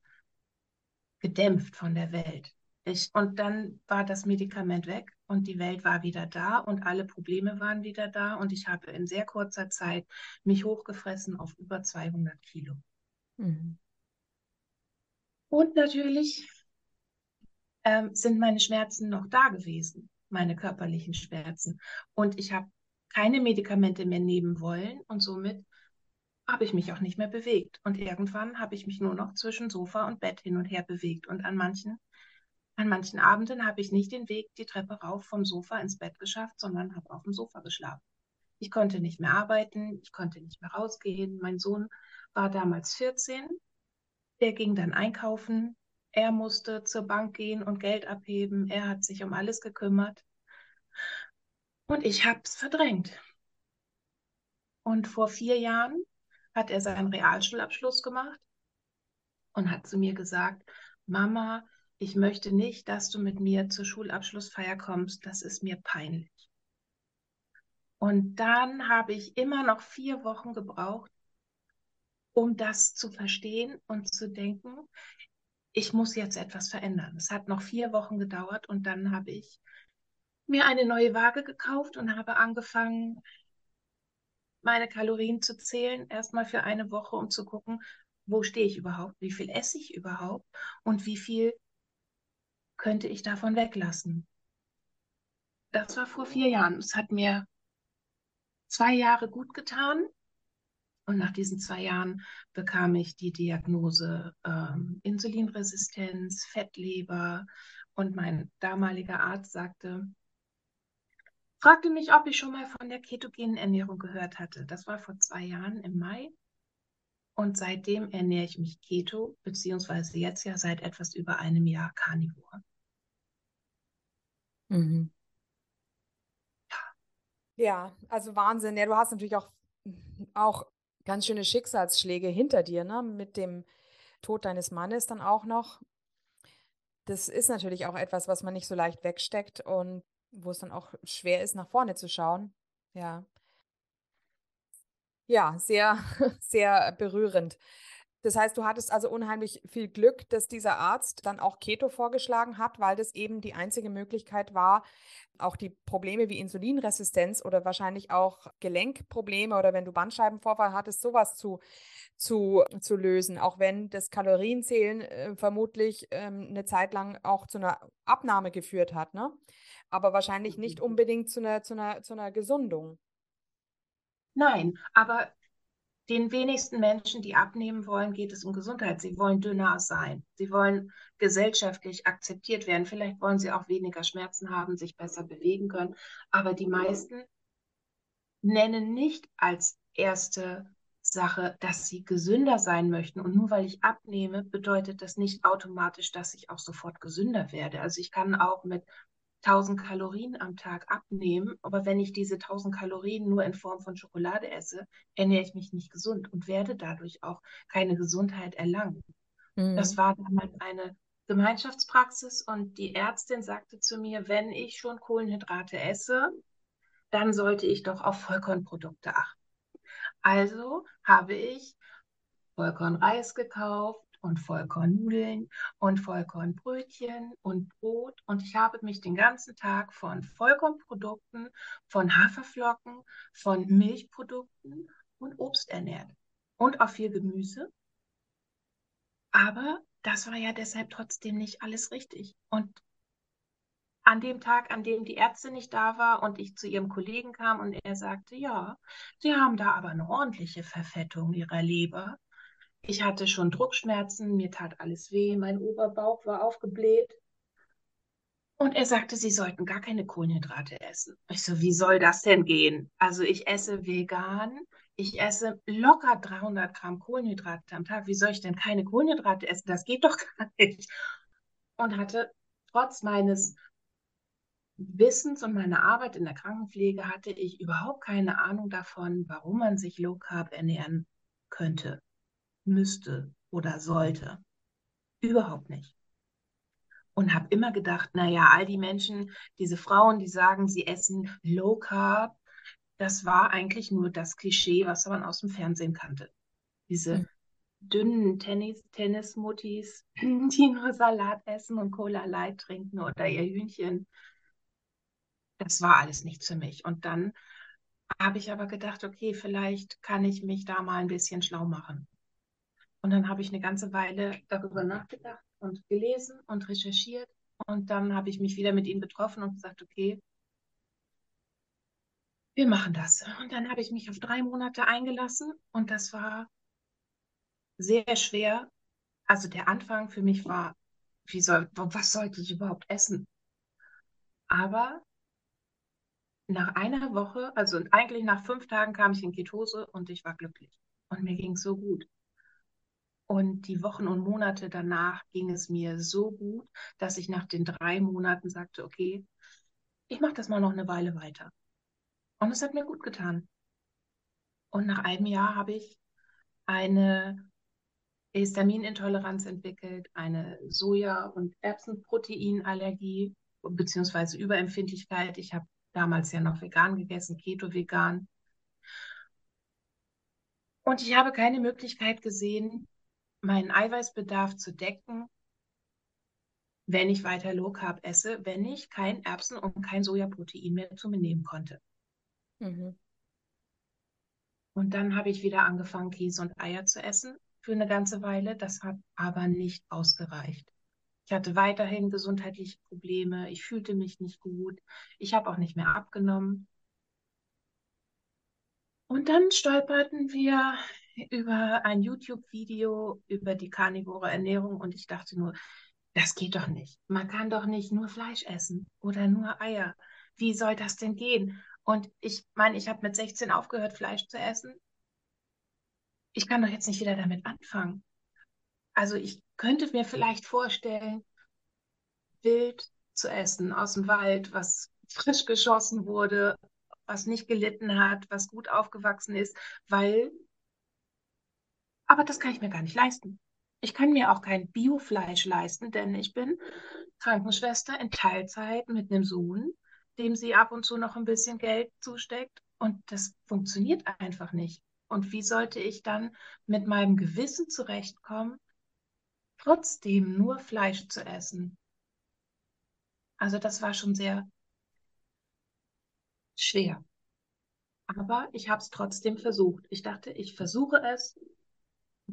[1.20, 2.54] gedämpft von der Welt.
[2.86, 7.06] Ich, und dann war das Medikament weg und die Welt war wieder da und alle
[7.06, 10.06] Probleme waren wieder da und ich habe in sehr kurzer Zeit
[10.44, 12.74] mich hochgefressen auf über 200 Kilo.
[13.38, 13.78] Mhm.
[15.50, 16.50] Und natürlich
[17.84, 21.80] ähm, sind meine Schmerzen noch da gewesen, meine körperlichen Schmerzen.
[22.16, 22.68] Und ich habe
[23.10, 25.64] keine Medikamente mehr nehmen wollen und somit
[26.48, 27.80] habe ich mich auch nicht mehr bewegt.
[27.84, 31.28] Und irgendwann habe ich mich nur noch zwischen Sofa und Bett hin und her bewegt.
[31.28, 32.00] Und an manchen,
[32.80, 36.18] an manchen Abenden habe ich nicht den Weg die Treppe rauf vom Sofa ins Bett
[36.18, 38.02] geschafft, sondern habe auf dem Sofa geschlafen.
[38.58, 41.40] Ich konnte nicht mehr arbeiten, ich konnte nicht mehr rausgehen.
[41.42, 41.90] Mein Sohn
[42.34, 43.50] war damals 14.
[44.40, 45.76] Der ging dann einkaufen.
[46.14, 48.70] Er musste zur Bank gehen und Geld abheben.
[48.70, 50.24] Er hat sich um alles gekümmert.
[51.88, 53.12] Und ich habe es verdrängt.
[54.84, 56.02] Und vor vier Jahren
[56.56, 58.40] hat er seinen Realschulabschluss gemacht
[59.52, 60.64] und hat zu mir gesagt,
[61.08, 61.66] Mama,
[62.00, 66.32] ich möchte nicht, dass du mit mir zur Schulabschlussfeier kommst, das ist mir peinlich.
[67.98, 71.12] Und dann habe ich immer noch vier Wochen gebraucht,
[72.32, 74.88] um das zu verstehen und zu denken,
[75.74, 77.18] ich muss jetzt etwas verändern.
[77.18, 79.60] Es hat noch vier Wochen gedauert und dann habe ich
[80.48, 83.22] mir eine neue Waage gekauft und habe angefangen,
[84.62, 87.82] meine Kalorien zu zählen, erstmal für eine Woche, um zu gucken,
[88.26, 90.46] wo stehe ich überhaupt, wie viel esse ich überhaupt
[90.84, 91.54] und wie viel
[92.80, 94.26] könnte ich davon weglassen.
[95.72, 96.78] Das war vor vier Jahren.
[96.78, 97.46] Es hat mir
[98.68, 100.08] zwei Jahre gut getan.
[101.06, 102.22] Und nach diesen zwei Jahren
[102.54, 107.46] bekam ich die Diagnose ähm, Insulinresistenz, Fettleber.
[107.96, 110.08] Und mein damaliger Arzt sagte,
[111.60, 114.66] fragte mich, ob ich schon mal von der ketogenen Ernährung gehört hatte.
[114.66, 116.30] Das war vor zwei Jahren im Mai.
[117.36, 122.64] Und seitdem ernähre ich mich keto, beziehungsweise jetzt ja seit etwas über einem Jahr Carnivore.
[124.70, 125.10] Mhm.
[127.56, 128.78] Ja, also Wahnsinn.
[128.78, 129.50] Ja, du hast natürlich auch,
[130.34, 130.66] auch
[131.06, 133.04] ganz schöne Schicksalsschläge hinter dir, ne?
[133.04, 133.66] Mit dem
[134.22, 135.82] Tod deines Mannes dann auch noch.
[137.06, 140.72] Das ist natürlich auch etwas, was man nicht so leicht wegsteckt und wo es dann
[140.72, 142.54] auch schwer ist, nach vorne zu schauen.
[142.94, 143.26] Ja.
[145.28, 145.98] Ja, sehr,
[146.42, 147.58] sehr berührend.
[148.22, 152.58] Das heißt, du hattest also unheimlich viel Glück, dass dieser Arzt dann auch Keto vorgeschlagen
[152.58, 154.84] hat, weil das eben die einzige Möglichkeit war,
[155.38, 161.36] auch die Probleme wie Insulinresistenz oder wahrscheinlich auch Gelenkprobleme oder wenn du Bandscheibenvorfall hattest, sowas
[161.36, 161.60] zu,
[162.18, 163.38] zu, zu lösen.
[163.38, 168.94] Auch wenn das Kalorienzählen äh, vermutlich ähm, eine Zeit lang auch zu einer Abnahme geführt
[168.94, 169.32] hat, ne?
[169.90, 170.86] Aber wahrscheinlich nicht mhm.
[170.86, 173.00] unbedingt zu einer, zu einer, zu einer Gesundung.
[174.36, 175.28] Nein, aber
[176.10, 179.00] den wenigsten Menschen, die abnehmen wollen, geht es um Gesundheit.
[179.00, 180.24] Sie wollen dünner sein.
[180.36, 182.86] Sie wollen gesellschaftlich akzeptiert werden.
[182.86, 185.96] Vielleicht wollen sie auch weniger Schmerzen haben, sich besser bewegen können.
[186.32, 187.24] Aber die meisten
[188.42, 190.68] nennen nicht als erste
[191.02, 193.20] Sache, dass sie gesünder sein möchten.
[193.20, 197.82] Und nur weil ich abnehme, bedeutet das nicht automatisch, dass ich auch sofort gesünder werde.
[197.82, 198.84] Also ich kann auch mit
[199.42, 203.96] 1000 Kalorien am Tag abnehmen, aber wenn ich diese 1000 Kalorien nur in Form von
[203.96, 209.04] Schokolade esse, ernähre ich mich nicht gesund und werde dadurch auch keine Gesundheit erlangen.
[209.56, 209.76] Mhm.
[209.76, 210.96] Das war damals eine
[211.28, 216.32] Gemeinschaftspraxis und die Ärztin sagte zu mir, wenn ich schon Kohlenhydrate esse,
[217.12, 219.40] dann sollte ich doch auf Vollkornprodukte achten.
[220.22, 221.76] Also habe ich
[222.56, 228.22] Vollkornreis gekauft, und Vollkornnudeln und Vollkornbrötchen und Brot.
[228.26, 231.50] Und ich habe mich den ganzen Tag von Vollkornprodukten,
[231.88, 233.02] von Haferflocken,
[233.34, 236.10] von Milchprodukten und Obst ernährt.
[236.58, 237.72] Und auch viel Gemüse.
[239.32, 242.36] Aber das war ja deshalb trotzdem nicht alles richtig.
[242.50, 242.82] Und
[244.04, 247.32] an dem Tag, an dem die Ärztin nicht da war und ich zu ihrem Kollegen
[247.32, 248.78] kam und er sagte, ja,
[249.20, 252.18] Sie haben da aber eine ordentliche Verfettung Ihrer Leber.
[252.82, 257.14] Ich hatte schon Druckschmerzen, mir tat alles weh, mein Oberbauch war aufgebläht.
[258.58, 261.16] Und er sagte, sie sollten gar keine Kohlenhydrate essen.
[261.30, 262.92] Ich so, wie soll das denn gehen?
[262.98, 264.60] Also ich esse vegan,
[264.98, 268.06] ich esse locker 300 Gramm Kohlenhydrate am Tag.
[268.08, 269.68] Wie soll ich denn keine Kohlenhydrate essen?
[269.68, 270.92] Das geht doch gar nicht.
[271.78, 272.32] Und hatte
[272.72, 273.56] trotz meines
[274.76, 279.78] Wissens und meiner Arbeit in der Krankenpflege hatte ich überhaupt keine Ahnung davon, warum man
[279.78, 281.06] sich Low Carb ernähren
[281.50, 282.02] könnte
[282.70, 284.40] müsste oder sollte.
[285.22, 285.96] Überhaupt nicht.
[287.14, 291.76] und habe immer gedacht, naja, all die Menschen, diese Frauen, die sagen, sie essen Low
[291.76, 292.38] Carb,
[292.98, 296.32] das war eigentlich nur das Klischee, was man aus dem Fernsehen kannte.
[296.90, 297.28] Diese mhm.
[297.82, 304.08] dünnen Tennis, Tennismuttis, die nur Salat essen und Cola Light trinken oder ihr Hühnchen.
[305.58, 306.86] Das war alles nichts für mich.
[306.86, 307.34] Und dann
[308.22, 312.08] habe ich aber gedacht, okay, vielleicht kann ich mich da mal ein bisschen schlau machen.
[313.02, 317.30] Und dann habe ich eine ganze Weile darüber nachgedacht und gelesen und recherchiert.
[317.68, 320.20] Und dann habe ich mich wieder mit ihnen getroffen und gesagt, okay,
[322.56, 323.24] wir machen das.
[323.42, 326.48] Und dann habe ich mich auf drei Monate eingelassen und das war
[327.78, 328.70] sehr schwer.
[329.28, 330.76] Also der Anfang für mich war,
[331.26, 333.26] wie soll, was sollte ich überhaupt essen?
[334.48, 335.02] Aber
[336.48, 340.36] nach einer Woche, also eigentlich nach fünf Tagen kam ich in Ketose und ich war
[340.36, 340.78] glücklich.
[341.10, 342.06] Und mir ging es so gut.
[343.32, 347.64] Und die Wochen und Monate danach ging es mir so gut, dass ich nach den
[347.64, 349.24] drei Monaten sagte, okay,
[350.08, 351.52] ich mache das mal noch eine Weile weiter.
[352.40, 353.48] Und es hat mir gut getan.
[354.72, 355.96] Und nach einem Jahr habe ich
[356.66, 357.48] eine
[358.34, 365.38] Histaminintoleranz entwickelt, eine Soja- und Erbsenproteinallergie beziehungsweise Überempfindlichkeit.
[365.38, 368.28] Ich habe damals ja noch vegan gegessen, Keto-Vegan.
[370.82, 372.88] Und ich habe keine Möglichkeit gesehen,
[373.42, 375.28] meinen Eiweißbedarf zu decken,
[376.86, 381.10] wenn ich weiter Low Carb esse, wenn ich kein Erbsen- und kein Sojaprotein mehr zu
[381.10, 381.82] mir nehmen konnte.
[382.60, 382.98] Mhm.
[384.74, 388.56] Und dann habe ich wieder angefangen, Käse und Eier zu essen für eine ganze Weile.
[388.56, 390.68] Das hat aber nicht ausgereicht.
[391.26, 393.52] Ich hatte weiterhin gesundheitliche Probleme.
[393.52, 394.80] Ich fühlte mich nicht gut.
[395.20, 396.68] Ich habe auch nicht mehr abgenommen.
[399.06, 400.76] Und dann stolperten wir
[401.30, 405.54] über ein YouTube-Video über die karnivore Ernährung und ich dachte nur,
[406.14, 407.00] das geht doch nicht.
[407.08, 409.96] Man kann doch nicht nur Fleisch essen oder nur Eier.
[410.38, 411.64] Wie soll das denn gehen?
[411.84, 414.74] Und ich meine, ich habe mit 16 aufgehört, Fleisch zu essen.
[416.34, 418.04] Ich kann doch jetzt nicht wieder damit anfangen.
[418.94, 421.24] Also ich könnte mir vielleicht vorstellen,
[422.42, 426.58] Wild zu essen aus dem Wald, was frisch geschossen wurde,
[427.06, 430.32] was nicht gelitten hat, was gut aufgewachsen ist, weil,
[432.10, 433.40] aber das kann ich mir gar nicht leisten.
[433.82, 436.58] Ich kann mir auch kein Biofleisch leisten, denn ich bin
[437.20, 439.72] Krankenschwester in Teilzeit mit einem Sohn,
[440.18, 444.82] dem sie ab und zu noch ein bisschen Geld zusteckt und das funktioniert einfach nicht.
[445.08, 448.58] Und wie sollte ich dann mit meinem Gewissen zurechtkommen,
[449.60, 451.78] trotzdem nur Fleisch zu essen?
[453.38, 454.50] Also das war schon sehr
[456.56, 457.04] schwer.
[458.08, 459.86] Aber ich habe es trotzdem versucht.
[459.90, 461.40] Ich dachte, ich versuche es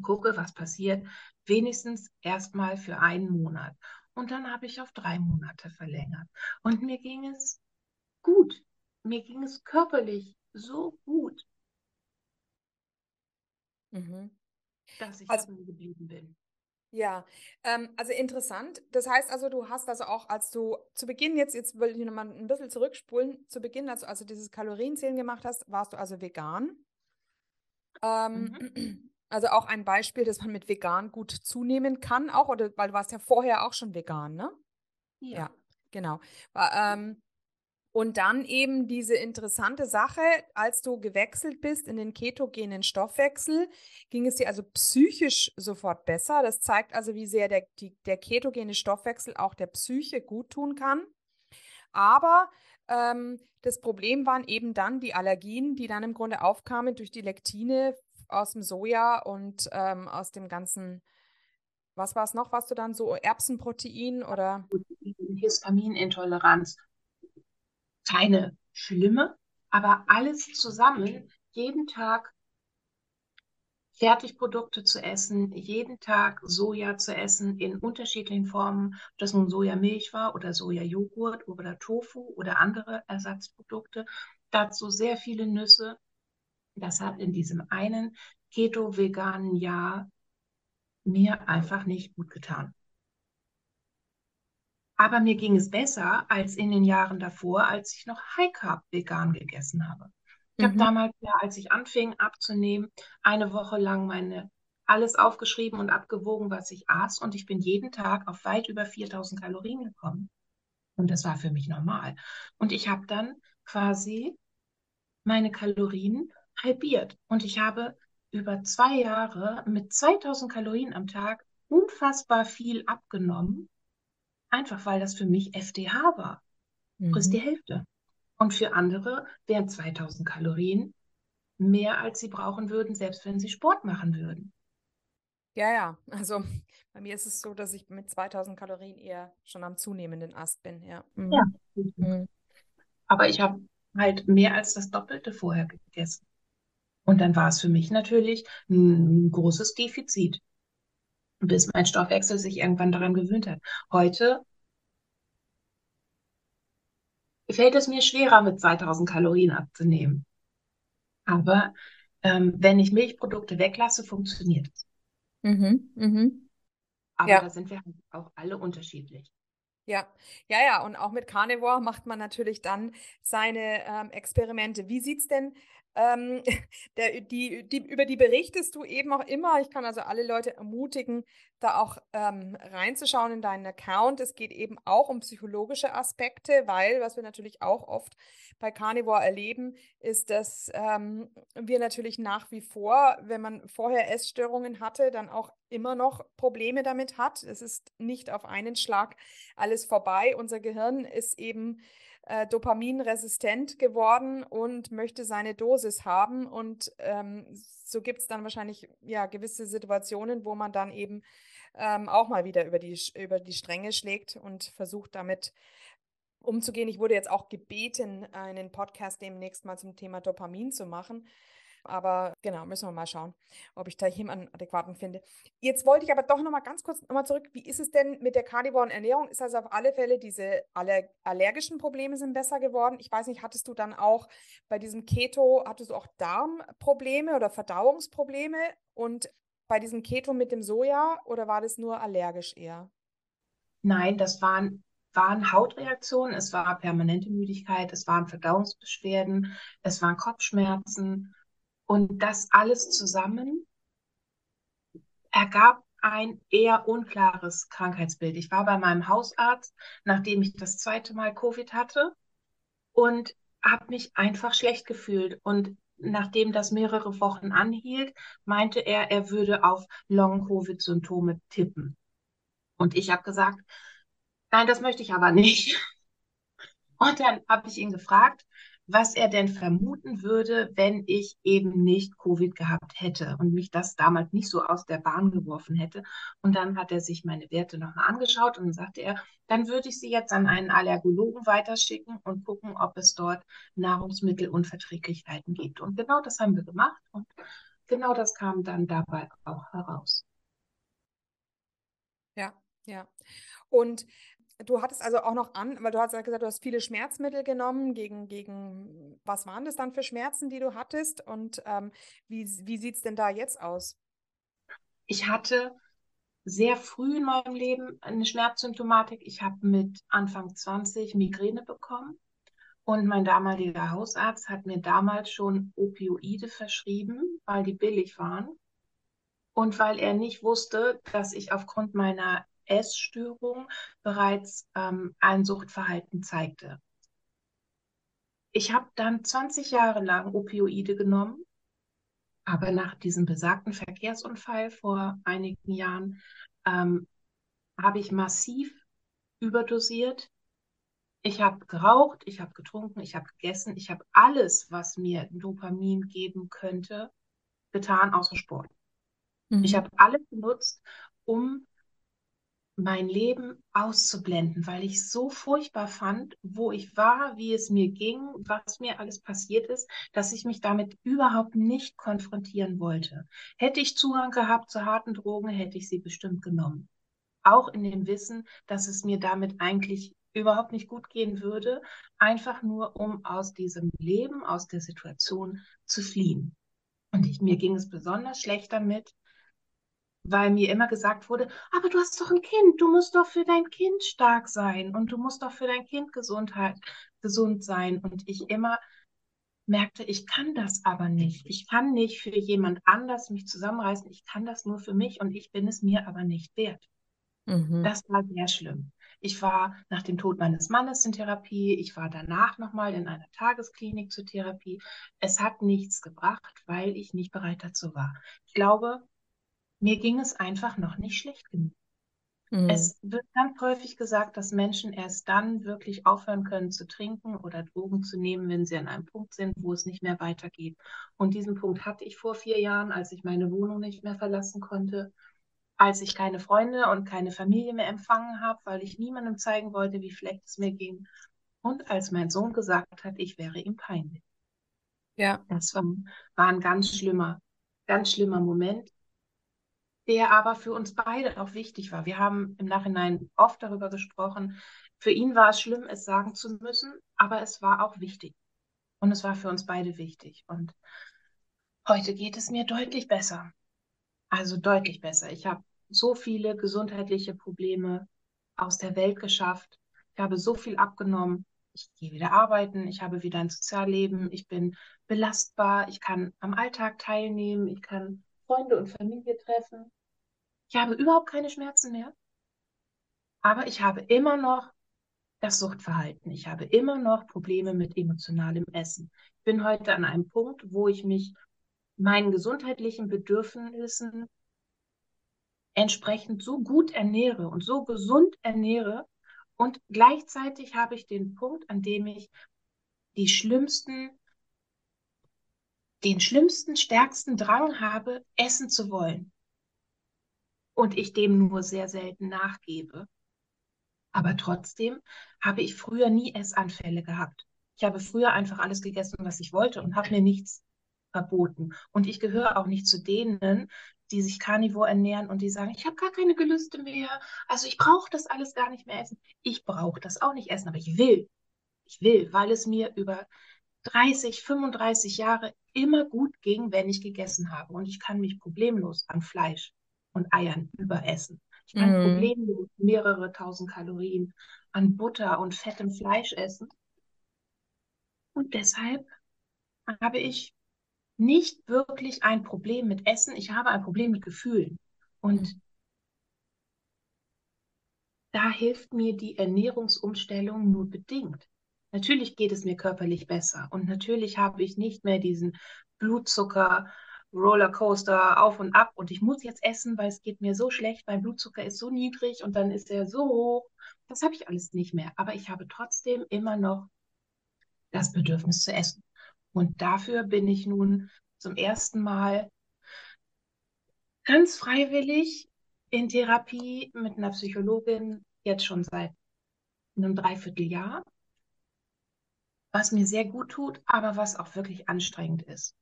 [0.02, 1.06] gucke, was passiert.
[1.44, 3.74] Wenigstens erstmal für einen Monat.
[4.14, 6.28] Und dann habe ich auf drei Monate verlängert.
[6.62, 7.60] Und mir ging es
[8.22, 8.62] gut.
[9.02, 11.46] Mir ging es körperlich so gut,
[13.90, 14.30] mhm.
[14.98, 16.36] dass ich also, geblieben bin.
[16.90, 17.26] Ja,
[17.62, 18.82] ähm, also interessant.
[18.90, 21.98] Das heißt also, du hast also auch, als du zu Beginn jetzt, jetzt will ich
[21.98, 25.98] nochmal ein bisschen zurückspulen, zu Beginn, als du also dieses Kalorienzählen gemacht hast, warst du
[25.98, 26.76] also vegan.
[28.02, 29.10] Ähm, mhm.
[29.28, 32.94] Also auch ein Beispiel, dass man mit vegan gut zunehmen kann, auch, oder weil du
[32.94, 34.52] warst ja vorher auch schon vegan, ne?
[35.20, 35.50] Ja, ja
[35.90, 36.20] genau.
[36.54, 37.20] Ähm,
[37.96, 40.20] und dann eben diese interessante Sache,
[40.52, 43.70] als du gewechselt bist in den ketogenen Stoffwechsel,
[44.10, 46.42] ging es dir also psychisch sofort besser.
[46.42, 50.74] Das zeigt also, wie sehr der, die, der ketogene Stoffwechsel auch der Psyche gut tun
[50.74, 51.06] kann.
[51.92, 52.50] Aber
[52.88, 57.22] ähm, das Problem waren eben dann die Allergien, die dann im Grunde aufkamen durch die
[57.22, 57.96] Lektine
[58.28, 61.02] aus dem Soja und ähm, aus dem ganzen,
[61.94, 64.68] was war es noch, was du dann so, Erbsenprotein oder?
[65.36, 66.76] Histaminintoleranz
[68.08, 69.36] keine schlimme,
[69.70, 72.32] aber alles zusammen, jeden Tag
[73.98, 80.12] Fertigprodukte zu essen, jeden Tag Soja zu essen in unterschiedlichen Formen, ob das nun Sojamilch
[80.12, 84.04] war oder Sojajoghurt oder Tofu oder andere Ersatzprodukte.
[84.50, 85.98] Dazu sehr viele Nüsse.
[86.76, 88.16] Das hat in diesem einen
[88.52, 90.10] keto-veganen Jahr
[91.04, 92.74] mir einfach nicht gut getan.
[94.96, 98.82] Aber mir ging es besser als in den Jahren davor, als ich noch High Carb
[98.90, 100.10] vegan gegessen habe.
[100.56, 100.68] Ich mhm.
[100.68, 102.90] habe damals, ja, als ich anfing abzunehmen,
[103.22, 104.50] eine Woche lang meine
[104.86, 107.18] alles aufgeschrieben und abgewogen, was ich aß.
[107.18, 110.30] Und ich bin jeden Tag auf weit über 4000 Kalorien gekommen.
[110.94, 112.16] Und das war für mich normal.
[112.56, 113.34] Und ich habe dann
[113.64, 114.38] quasi
[115.24, 117.16] meine Kalorien halbiert.
[117.28, 117.96] Und ich habe
[118.30, 123.68] über zwei Jahre mit 2000 Kalorien am Tag unfassbar viel abgenommen
[124.50, 126.42] einfach weil das für mich FDH war.
[127.10, 127.40] Frisst die Mhm.
[127.40, 127.86] Hälfte.
[128.38, 130.94] Und für andere wären 2000 Kalorien
[131.58, 134.52] mehr, als sie brauchen würden, selbst wenn sie Sport machen würden.
[135.54, 135.98] Ja, ja.
[136.10, 136.42] Also
[136.92, 140.62] bei mir ist es so, dass ich mit 2000 Kalorien eher schon am zunehmenden Ast
[140.62, 140.82] bin.
[140.82, 141.04] Ja.
[141.30, 141.42] Ja.
[141.74, 141.92] Mhm.
[141.96, 142.28] Mhm.
[143.08, 143.60] Aber ich habe
[143.96, 146.26] halt mehr als das Doppelte vorher gegessen.
[147.06, 150.42] Und dann war es für mich natürlich ein großes Defizit,
[151.40, 153.60] bis mein Stoffwechsel sich irgendwann daran gewöhnt hat.
[153.92, 154.42] Heute
[157.50, 160.24] fällt es mir schwerer, mit 2000 Kalorien abzunehmen.
[161.24, 161.74] Aber
[162.22, 164.86] ähm, wenn ich Milchprodukte weglasse, funktioniert es.
[165.42, 165.90] Mhm.
[165.96, 166.48] Mhm.
[167.16, 167.40] Aber Ja.
[167.40, 169.30] da sind wir halt auch alle unterschiedlich.
[169.86, 170.06] Ja,
[170.48, 170.82] ja, ja.
[170.84, 172.92] Und auch mit Carnivore macht man natürlich dann
[173.22, 174.88] seine ähm, Experimente.
[174.88, 175.54] Wie sieht's denn
[175.96, 176.42] ähm,
[176.96, 179.60] der, die, die, über die berichtest du eben auch immer.
[179.60, 181.24] Ich kann also alle Leute ermutigen,
[181.60, 184.20] da auch ähm, reinzuschauen in deinen Account.
[184.20, 188.16] Es geht eben auch um psychologische Aspekte, weil, was wir natürlich auch oft
[188.58, 194.80] bei Carnivore erleben, ist, dass ähm, wir natürlich nach wie vor, wenn man vorher Essstörungen
[194.80, 197.42] hatte, dann auch immer noch Probleme damit hat.
[197.42, 199.16] Es ist nicht auf einen Schlag
[199.56, 200.36] alles vorbei.
[200.36, 201.80] Unser Gehirn ist eben
[202.26, 206.46] äh, dopaminresistent geworden und möchte seine Dosis haben.
[206.46, 207.46] Und ähm,
[207.84, 211.22] so gibt es dann wahrscheinlich ja gewisse Situationen, wo man dann eben
[211.76, 215.52] ähm, auch mal wieder über die, über die Stränge schlägt und versucht damit
[216.40, 216.88] umzugehen.
[216.88, 221.26] Ich wurde jetzt auch gebeten, einen Podcast demnächst mal zum Thema Dopamin zu machen.
[221.86, 223.34] Aber genau, müssen wir mal schauen,
[223.74, 225.22] ob ich da jemanden adäquaten finde.
[225.60, 227.48] Jetzt wollte ich aber doch noch mal ganz kurz noch mal zurück.
[227.52, 229.28] Wie ist es denn mit der karnivoren Ernährung?
[229.28, 232.96] Ist also auf alle Fälle diese aller allergischen Probleme sind besser geworden?
[233.00, 234.28] Ich weiß nicht, hattest du dann auch
[234.68, 238.58] bei diesem Keto, hattest du auch Darmprobleme oder Verdauungsprobleme?
[238.94, 239.30] Und
[239.68, 242.90] bei diesem Keto mit dem Soja oder war das nur allergisch eher?
[243.82, 251.34] Nein, das waren, waren Hautreaktionen, es war permanente Müdigkeit, es waren Verdauungsbeschwerden, es waren Kopfschmerzen.
[251.86, 253.66] Und das alles zusammen
[255.30, 258.36] ergab ein eher unklares Krankheitsbild.
[258.36, 262.14] Ich war bei meinem Hausarzt, nachdem ich das zweite Mal Covid hatte
[262.92, 265.40] und habe mich einfach schlecht gefühlt.
[265.42, 271.96] Und nachdem das mehrere Wochen anhielt, meinte er, er würde auf Long-Covid-Symptome tippen.
[272.76, 273.58] Und ich habe gesagt,
[274.50, 275.76] nein, das möchte ich aber nicht.
[276.98, 278.46] Und dann habe ich ihn gefragt,
[278.86, 283.96] was er denn vermuten würde, wenn ich eben nicht Covid gehabt hätte und mich das
[283.96, 286.02] damals nicht so aus der Bahn geworfen hätte.
[286.40, 289.16] Und dann hat er sich meine Werte nochmal angeschaut und dann sagte er,
[289.48, 293.42] dann würde ich sie jetzt an einen Allergologen weiterschicken und gucken, ob es dort
[293.74, 295.80] Nahrungsmittelunverträglichkeiten gibt.
[295.80, 297.26] Und genau das haben wir gemacht und
[297.88, 300.24] genau das kam dann dabei auch heraus.
[302.36, 302.52] Ja,
[302.86, 303.08] ja.
[303.68, 304.06] Und
[304.64, 307.44] du hattest also auch noch an, weil du hast ja gesagt, du hast viele Schmerzmittel
[307.44, 307.94] genommen.
[307.94, 311.26] Gegen, gegen was waren das dann für Schmerzen, die du hattest?
[311.26, 311.92] Und ähm,
[312.28, 313.96] wie, wie sieht es denn da jetzt aus?
[315.06, 315.74] Ich hatte
[316.44, 319.20] sehr früh in meinem Leben eine Schmerzsymptomatik.
[319.24, 322.18] Ich habe mit Anfang 20 Migräne bekommen.
[322.84, 328.48] Und mein damaliger Hausarzt hat mir damals schon Opioide verschrieben, weil die billig waren.
[329.54, 333.68] Und weil er nicht wusste, dass ich aufgrund meiner Essstörung
[334.02, 336.80] bereits ähm, ein Suchtverhalten zeigte.
[338.52, 341.44] Ich habe dann 20 Jahre lang Opioide genommen,
[342.44, 346.22] aber nach diesem besagten Verkehrsunfall vor einigen Jahren
[346.64, 347.06] ähm,
[347.80, 348.72] habe ich massiv
[349.40, 350.30] überdosiert.
[351.22, 356.02] Ich habe geraucht, ich habe getrunken, ich habe gegessen, ich habe alles, was mir Dopamin
[356.08, 357.10] geben könnte,
[357.72, 358.70] getan, außer Sport.
[359.50, 359.64] Mhm.
[359.64, 360.82] Ich habe alles benutzt,
[361.24, 361.66] um
[362.76, 368.20] mein Leben auszublenden, weil ich so furchtbar fand, wo ich war, wie es mir ging,
[368.36, 373.26] was mir alles passiert ist, dass ich mich damit überhaupt nicht konfrontieren wollte.
[373.56, 376.88] Hätte ich Zugang gehabt zu harten Drogen, hätte ich sie bestimmt genommen.
[377.42, 381.80] Auch in dem Wissen, dass es mir damit eigentlich überhaupt nicht gut gehen würde,
[382.18, 386.54] einfach nur um aus diesem Leben, aus der Situation zu fliehen.
[387.10, 389.14] Und ich, mir ging es besonders schlecht damit,
[390.30, 393.44] weil mir immer gesagt wurde, aber du hast doch ein Kind, du musst doch für
[393.44, 396.78] dein Kind stark sein und du musst doch für dein Kind Gesundheit,
[397.20, 397.98] gesund sein.
[397.98, 398.78] Und ich immer
[399.66, 401.46] merkte, ich kann das aber nicht.
[401.46, 404.10] Ich kann nicht für jemand anders mich zusammenreißen.
[404.10, 406.84] Ich kann das nur für mich und ich bin es mir aber nicht wert.
[407.46, 407.82] Mhm.
[407.84, 408.92] Das war sehr schlimm.
[409.20, 411.74] Ich war nach dem Tod meines Mannes in Therapie.
[411.74, 414.80] Ich war danach nochmal in einer Tagesklinik zur Therapie.
[415.20, 418.14] Es hat nichts gebracht, weil ich nicht bereit dazu war.
[418.46, 419.02] Ich glaube,
[419.80, 421.72] mir ging es einfach noch nicht schlecht genug.
[422.50, 422.70] Mhm.
[422.70, 427.64] Es wird ganz häufig gesagt, dass Menschen erst dann wirklich aufhören können zu trinken oder
[427.64, 430.76] Drogen zu nehmen, wenn sie an einem Punkt sind, wo es nicht mehr weitergeht.
[431.16, 434.60] Und diesen Punkt hatte ich vor vier Jahren, als ich meine Wohnung nicht mehr verlassen
[434.60, 435.12] konnte,
[435.76, 440.00] als ich keine Freunde und keine Familie mehr empfangen habe, weil ich niemandem zeigen wollte,
[440.00, 441.06] wie schlecht es mir ging.
[441.62, 444.22] Und als mein Sohn gesagt hat, ich wäre ihm peinlich.
[445.16, 445.44] Ja.
[445.48, 445.82] Das war,
[446.36, 447.40] war ein ganz schlimmer,
[447.86, 448.88] ganz schlimmer Moment
[450.06, 452.06] der aber für uns beide auch wichtig war.
[452.06, 454.60] Wir haben im Nachhinein oft darüber gesprochen.
[454.98, 458.34] Für ihn war es schlimm, es sagen zu müssen, aber es war auch wichtig.
[459.00, 460.44] Und es war für uns beide wichtig.
[460.46, 460.72] Und
[461.88, 463.52] heute geht es mir deutlich besser.
[464.30, 465.30] Also deutlich besser.
[465.30, 468.08] Ich habe so viele gesundheitliche Probleme
[468.56, 469.78] aus der Welt geschafft.
[470.14, 471.44] Ich habe so viel abgenommen.
[471.72, 472.88] Ich gehe wieder arbeiten.
[472.88, 474.32] Ich habe wieder ein Sozialleben.
[474.32, 475.88] Ich bin belastbar.
[475.88, 477.68] Ich kann am Alltag teilnehmen.
[477.68, 479.90] Ich kann Freunde und Familie treffen.
[480.68, 482.12] Ich habe überhaupt keine Schmerzen mehr,
[483.40, 484.72] aber ich habe immer noch
[485.40, 486.32] das Suchtverhalten.
[486.32, 489.10] Ich habe immer noch Probleme mit emotionalem Essen.
[489.38, 491.34] Ich bin heute an einem Punkt, wo ich mich
[491.96, 494.28] meinen gesundheitlichen Bedürfnissen
[495.74, 499.06] entsprechend so gut ernähre und so gesund ernähre.
[499.56, 502.30] Und gleichzeitig habe ich den Punkt, an dem ich
[503.16, 504.10] die schlimmsten,
[506.02, 509.32] den schlimmsten, stärksten Drang habe, essen zu wollen
[510.76, 513.08] und ich dem nur sehr selten nachgebe.
[514.12, 515.00] Aber trotzdem
[515.40, 517.46] habe ich früher nie Essanfälle gehabt.
[517.76, 520.62] Ich habe früher einfach alles gegessen, was ich wollte und habe mir nichts
[521.12, 521.70] verboten.
[521.92, 523.70] Und ich gehöre auch nicht zu denen,
[524.10, 527.08] die sich Carnivore ernähren und die sagen, ich habe gar keine Gelüste mehr.
[527.48, 529.18] Also ich brauche das alles gar nicht mehr essen.
[529.42, 531.28] Ich brauche das auch nicht essen, aber ich will.
[531.86, 533.26] Ich will, weil es mir über
[533.84, 537.72] 30, 35 Jahre immer gut ging, wenn ich gegessen habe.
[537.72, 539.72] Und ich kann mich problemlos an Fleisch
[540.16, 541.40] und Eiern überessen.
[541.66, 542.02] Ich kann mm.
[542.02, 544.34] problemlos mehrere tausend Kalorien
[544.72, 546.68] an Butter und fettem Fleisch essen.
[548.32, 549.06] Und deshalb
[550.00, 550.52] habe ich
[551.16, 554.78] nicht wirklich ein Problem mit Essen, ich habe ein Problem mit Gefühlen.
[555.20, 555.60] Und mm.
[558.32, 561.48] da hilft mir die Ernährungsumstellung nur bedingt.
[561.92, 565.56] Natürlich geht es mir körperlich besser und natürlich habe ich nicht mehr diesen
[565.98, 566.92] Blutzucker,
[567.32, 571.06] Rollercoaster auf und ab und ich muss jetzt essen, weil es geht mir so schlecht,
[571.06, 573.68] mein Blutzucker ist so niedrig und dann ist er so hoch.
[574.08, 575.12] Das habe ich alles nicht mehr.
[575.16, 576.88] Aber ich habe trotzdem immer noch
[577.90, 579.02] das Bedürfnis zu essen.
[579.52, 582.50] Und dafür bin ich nun zum ersten Mal
[584.24, 585.48] ganz freiwillig
[585.90, 589.12] in Therapie mit einer Psychologin, jetzt schon seit
[589.96, 591.02] einem Dreivierteljahr,
[592.72, 595.74] was mir sehr gut tut, aber was auch wirklich anstrengend ist.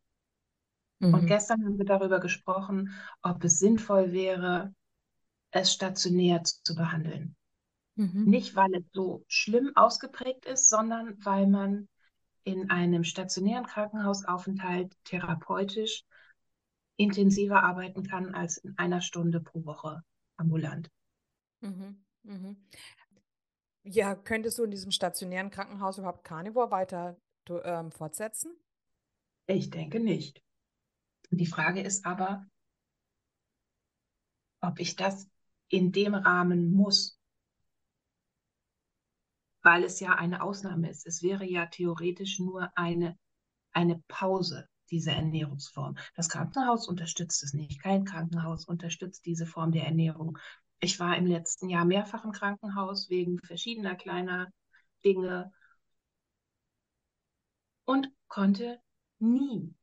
[1.05, 1.14] Mhm.
[1.14, 2.90] Und gestern haben wir darüber gesprochen,
[3.23, 4.75] ob es sinnvoll wäre,
[5.51, 7.37] es stationär zu behandeln.
[7.97, 8.25] Mhm.
[8.25, 11.88] Nicht, weil es so schlimm ausgeprägt ist, sondern weil man
[12.43, 16.05] in einem stationären Krankenhausaufenthalt therapeutisch
[16.97, 20.03] intensiver arbeiten kann als in einer Stunde pro Woche
[20.37, 20.90] ambulant.
[21.61, 22.05] Mhm.
[22.23, 22.57] Mhm.
[23.85, 27.17] Ja, könntest du in diesem stationären Krankenhaus überhaupt Carnivore weiter
[27.49, 28.57] ähm, fortsetzen?
[29.47, 30.43] Ich denke nicht.
[31.37, 32.47] Die Frage ist aber,
[34.61, 35.29] ob ich das
[35.68, 37.18] in dem Rahmen muss,
[39.62, 41.07] weil es ja eine Ausnahme ist.
[41.07, 43.18] Es wäre ja theoretisch nur eine,
[43.73, 45.97] eine Pause dieser Ernährungsform.
[46.14, 47.83] Das Krankenhaus unterstützt es nicht.
[47.83, 50.38] Kein Krankenhaus unterstützt diese Form der Ernährung.
[50.81, 54.53] Ich war im letzten Jahr mehrfach im Krankenhaus wegen verschiedener kleiner
[55.05, 55.53] Dinge
[57.85, 58.81] und konnte
[59.18, 59.75] nie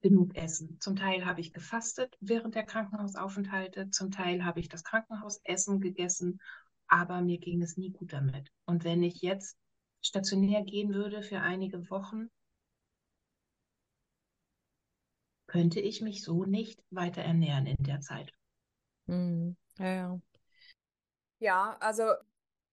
[0.00, 0.78] genug essen.
[0.80, 6.40] Zum Teil habe ich gefastet während der Krankenhausaufenthalte, zum Teil habe ich das Krankenhausessen gegessen,
[6.88, 8.50] aber mir ging es nie gut damit.
[8.64, 9.56] Und wenn ich jetzt
[10.02, 12.30] stationär gehen würde für einige Wochen,
[15.46, 18.32] könnte ich mich so nicht weiter ernähren in der Zeit.
[19.06, 20.20] Hm, ja, ja.
[21.40, 22.04] Ja, also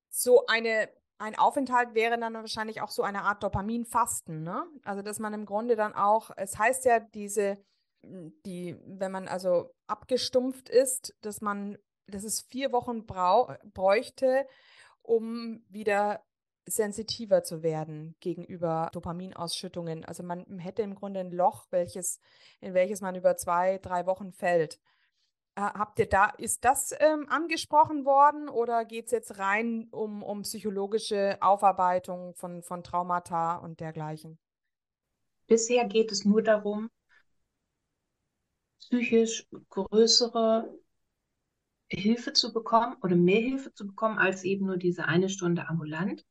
[0.09, 0.89] so eine
[1.19, 4.65] ein Aufenthalt wäre dann wahrscheinlich auch so eine Art Dopaminfasten, ne?
[4.83, 7.57] Also, dass man im Grunde dann auch, es heißt ja, diese,
[8.03, 14.47] hm, die, wenn man also abgestumpft ist, dass man, dass es vier Wochen brau bräuchte,
[15.01, 16.21] um wieder
[16.67, 20.03] sensitiver zu werden gegenüber Dopaminausschüttungen.
[20.05, 22.19] Also man hätte im Grunde ein Loch, welches,
[22.59, 24.79] in welches man über zwei, drei Wochen fällt.
[25.57, 30.21] Äh, habt ihr da, ist das ähm, angesprochen worden oder geht es jetzt rein um,
[30.21, 34.37] um psychologische Aufarbeitung von, von Traumata und dergleichen?
[35.47, 36.91] Bisher geht es nur darum,
[38.81, 40.77] psychisch größere
[41.89, 46.23] Hilfe zu bekommen oder mehr Hilfe zu bekommen als eben nur diese eine Stunde ambulant.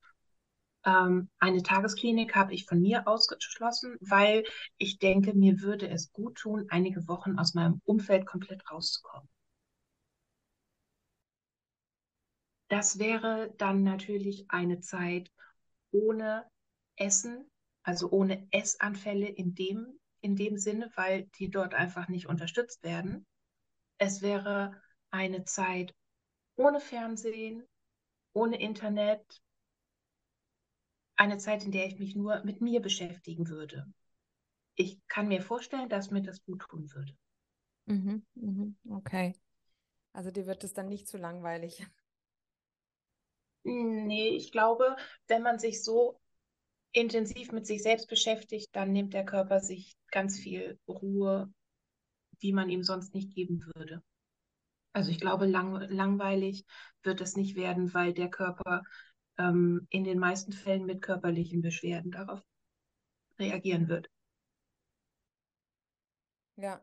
[0.86, 4.44] Ähm, eine Tagesklinik habe ich von mir ausgeschlossen, weil
[4.78, 9.28] ich denke, mir würde es gut tun, einige Wochen aus meinem Umfeld komplett rauszukommen.
[12.68, 15.30] Das wäre dann natürlich eine Zeit
[15.92, 16.44] ohne
[16.96, 17.50] Essen,
[17.82, 23.26] also ohne Essanfälle in dem, in dem Sinne, weil die dort einfach nicht unterstützt werden.
[23.98, 24.80] Es wäre
[25.10, 25.94] eine Zeit
[26.56, 27.64] ohne Fernsehen,
[28.32, 29.42] ohne Internet,
[31.16, 33.86] eine Zeit, in der ich mich nur mit mir beschäftigen würde.
[34.74, 37.16] Ich kann mir vorstellen, dass mir das gut tun würde.
[37.86, 39.34] Mhm, mhm, okay.
[40.12, 41.86] Also dir wird es dann nicht zu langweilig.
[43.68, 44.94] Nee, ich glaube,
[45.26, 46.20] wenn man sich so
[46.92, 51.52] intensiv mit sich selbst beschäftigt, dann nimmt der Körper sich ganz viel Ruhe,
[52.42, 54.02] die man ihm sonst nicht geben würde.
[54.92, 56.64] Also ich glaube, lang, langweilig
[57.02, 58.82] wird es nicht werden, weil der Körper
[59.38, 62.42] ähm, in den meisten Fällen mit körperlichen Beschwerden darauf
[63.38, 64.08] reagieren wird.
[66.58, 66.80] Ja,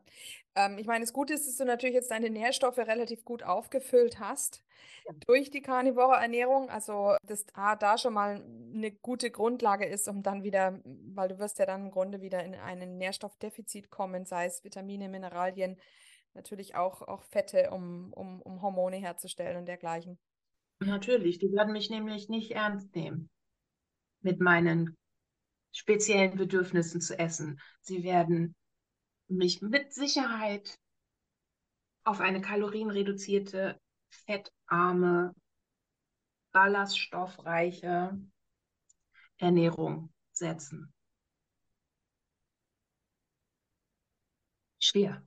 [0.54, 4.20] ähm, ich meine, das Gute ist, dass du natürlich jetzt deine Nährstoffe relativ gut aufgefüllt
[4.20, 4.62] hast
[5.04, 5.12] ja.
[5.26, 6.70] durch die karnivore Ernährung.
[6.70, 11.40] Also, dass ah, da schon mal eine gute Grundlage ist, um dann wieder, weil du
[11.40, 15.76] wirst ja dann im Grunde wieder in ein Nährstoffdefizit kommen, sei es Vitamine, Mineralien,
[16.34, 20.18] natürlich auch, auch Fette, um, um, um Hormone herzustellen und dergleichen.
[20.84, 23.30] Natürlich, die werden mich nämlich nicht ernst nehmen
[24.20, 24.96] mit meinen
[25.72, 27.60] speziellen Bedürfnissen zu essen.
[27.80, 28.54] Sie werden
[29.28, 30.78] mich mit Sicherheit
[32.04, 33.80] auf eine kalorienreduzierte,
[34.10, 35.34] fettarme,
[36.52, 38.18] ballaststoffreiche
[39.38, 40.92] Ernährung setzen.
[44.78, 45.26] Schwer.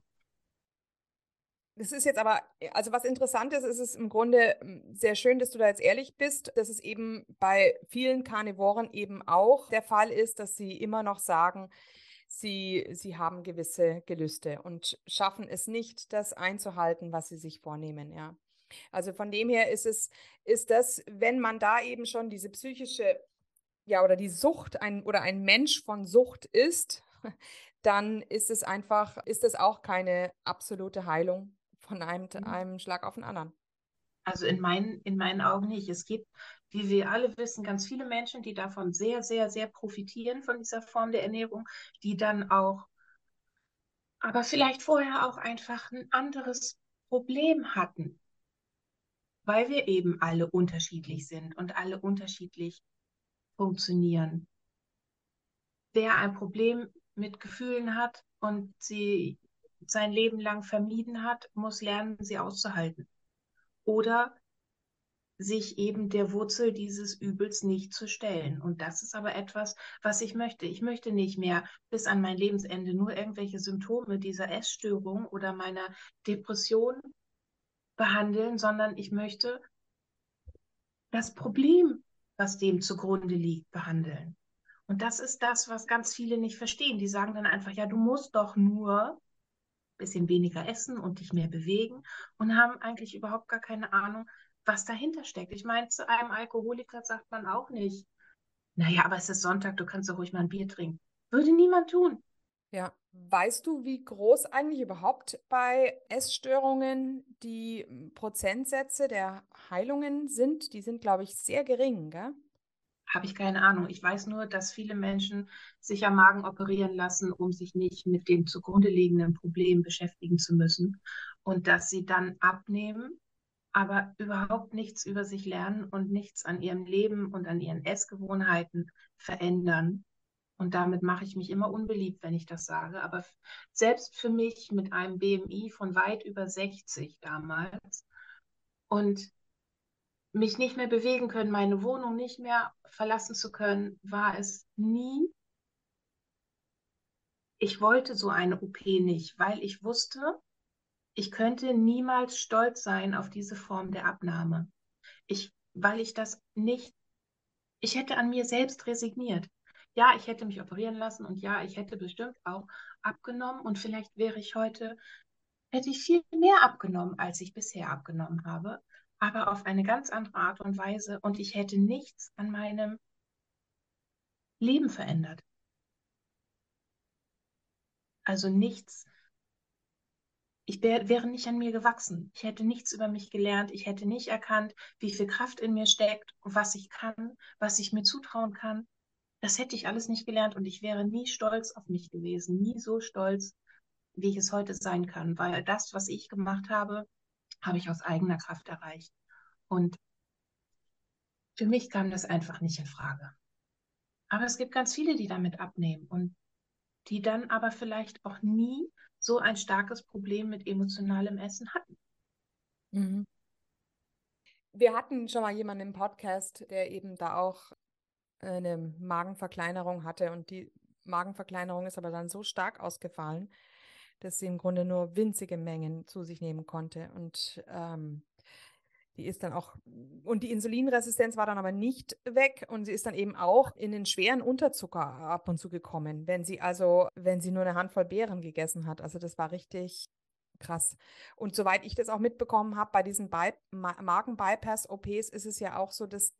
[1.77, 5.37] Das ist jetzt aber, also was interessant ist, ist es im Grunde hm, sehr schön,
[5.37, 9.83] dass du da jetzt ehrlich bist, dass es eben bei vielen Karnivoren eben auch der
[9.83, 11.69] Fall ist, dass sie immer noch sagen,
[12.27, 18.11] sie, sie haben gewisse Gelüste und schaffen es nicht, das einzuhalten, was sie sich vornehmen,
[18.11, 18.35] ja.
[18.91, 20.09] Also von dem her ist es,
[20.43, 23.19] ist das, wenn man da eben schon diese psychische,
[23.85, 27.03] ja, oder die Sucht ein, oder ein Mensch von Sucht ist,
[27.83, 31.56] dann ist es einfach, ist es auch keine absolute Heilung
[31.87, 32.43] von einem, mhm.
[32.43, 33.53] einem Schlag auf den anderen.
[34.23, 35.87] Also in meinen, in meinen Augen nicht.
[35.87, 36.27] Es gibt,
[36.69, 40.81] wie wir alle wissen, ganz viele Menschen, die davon sehr, sehr, sehr profitieren von dieser
[40.81, 41.67] Form der Ernährung,
[42.03, 42.87] die dann auch,
[44.19, 46.77] aber vielleicht vorher auch einfach ein anderes
[47.07, 48.19] Problem hatten,
[49.43, 52.81] weil wir eben alle unterschiedlich sind und alle unterschiedlich
[53.55, 54.45] funktionieren.
[55.93, 59.39] Wer ein Problem mit Gefühlen hat und sie
[59.85, 63.07] sein Leben lang vermieden hat, muss lernen, sie auszuhalten
[63.85, 64.35] oder
[65.39, 68.59] sich eben der Wurzel dieses Übels nicht zu stellen.
[68.59, 70.65] Und das ist aber etwas, was ich möchte.
[70.65, 75.87] Ich möchte nicht mehr bis an mein Lebensende nur irgendwelche Symptome dieser Essstörung oder meiner
[76.25, 76.95] Depression
[77.95, 79.61] behandeln, sondern ich möchte
[81.11, 82.03] das Problem,
[82.37, 84.35] was dem zugrunde liegt, behandeln.
[84.87, 86.97] Und das ist das, was ganz viele nicht verstehen.
[86.97, 89.21] Die sagen dann einfach, ja, du musst doch nur
[89.97, 92.03] bisschen weniger essen und dich mehr bewegen
[92.37, 94.29] und haben eigentlich überhaupt gar keine Ahnung,
[94.65, 95.53] was dahinter steckt.
[95.53, 98.05] Ich meine, zu einem Alkoholiker sagt man auch nicht,
[98.75, 100.99] naja, aber es ist Sonntag, du kannst doch ruhig mal ein Bier trinken.
[101.31, 102.23] Würde niemand tun.
[102.71, 102.93] Ja.
[103.29, 110.73] Weißt du, wie groß eigentlich überhaupt bei Essstörungen die Prozentsätze der Heilungen sind?
[110.73, 112.33] Die sind, glaube ich, sehr gering, gell?
[113.17, 113.89] Habe ich keine Ahnung.
[113.89, 115.49] Ich weiß nur, dass viele Menschen
[115.79, 120.53] sich am Magen operieren lassen, um sich nicht mit dem zugrunde liegenden Problem beschäftigen zu
[120.53, 121.01] müssen
[121.41, 123.19] und dass sie dann abnehmen,
[123.73, 128.91] aber überhaupt nichts über sich lernen und nichts an ihrem Leben und an ihren Essgewohnheiten
[129.17, 130.05] verändern.
[130.57, 133.01] Und damit mache ich mich immer unbeliebt, wenn ich das sage.
[133.01, 133.25] Aber
[133.73, 138.05] selbst für mich mit einem BMI von weit über 60 damals
[138.89, 139.31] und
[140.37, 145.33] mich nicht mehr bewegen können, meine Wohnung nicht mehr verlassen zu können, war es nie.
[147.59, 150.39] Ich wollte so eine OP nicht, weil ich wusste,
[151.15, 154.71] ich könnte niemals stolz sein auf diese Form der Abnahme.
[155.25, 156.93] Ich, weil ich das nicht,
[157.79, 159.49] ich hätte an mir selbst resigniert.
[159.95, 162.67] Ja, ich hätte mich operieren lassen und ja, ich hätte bestimmt auch
[163.01, 164.95] abgenommen und vielleicht wäre ich heute,
[165.71, 168.79] hätte ich viel mehr abgenommen, als ich bisher abgenommen habe
[169.19, 172.99] aber auf eine ganz andere Art und Weise und ich hätte nichts an meinem
[174.59, 175.43] Leben verändert.
[178.23, 179.05] Also nichts
[180.69, 182.29] ich wär, wäre nicht an mir gewachsen.
[182.35, 183.71] Ich hätte nichts über mich gelernt.
[183.71, 187.93] Ich hätte nicht erkannt, wie viel Kraft in mir steckt was ich kann, was ich
[187.93, 188.85] mir zutrauen kann.
[189.39, 192.59] Das hätte ich alles nicht gelernt und ich wäre nie stolz auf mich gewesen.
[192.59, 193.55] Nie so stolz,
[194.15, 197.07] wie ich es heute sein kann, weil das, was ich gemacht habe,
[197.61, 199.13] habe ich aus eigener Kraft erreicht.
[199.67, 199.97] Und
[201.55, 203.31] für mich kam das einfach nicht in Frage.
[204.29, 206.35] Aber es gibt ganz viele, die damit abnehmen und
[207.07, 211.97] die dann aber vielleicht auch nie so ein starkes Problem mit emotionalem Essen hatten.
[212.91, 213.25] Mhm.
[214.73, 217.71] Wir hatten schon mal jemanden im Podcast, der eben da auch
[218.39, 220.71] eine Magenverkleinerung hatte und die
[221.05, 223.49] Magenverkleinerung ist aber dann so stark ausgefallen,
[224.19, 228.23] dass sie im Grunde nur winzige Mengen zu sich nehmen konnte und ähm,
[229.17, 229.75] die ist dann auch,
[230.23, 233.91] und die Insulinresistenz war dann aber nicht weg und sie ist dann eben auch in
[233.91, 238.05] den schweren Unterzucker ab und zu gekommen, wenn sie also, wenn sie nur eine Handvoll
[238.05, 239.01] Beeren gegessen hat.
[239.01, 240.07] Also das war richtig
[240.59, 240.95] krass.
[241.35, 243.29] Und soweit ich das auch mitbekommen habe, bei diesen
[243.71, 246.33] Magen-Bypass-OPs ist es ja auch so, dass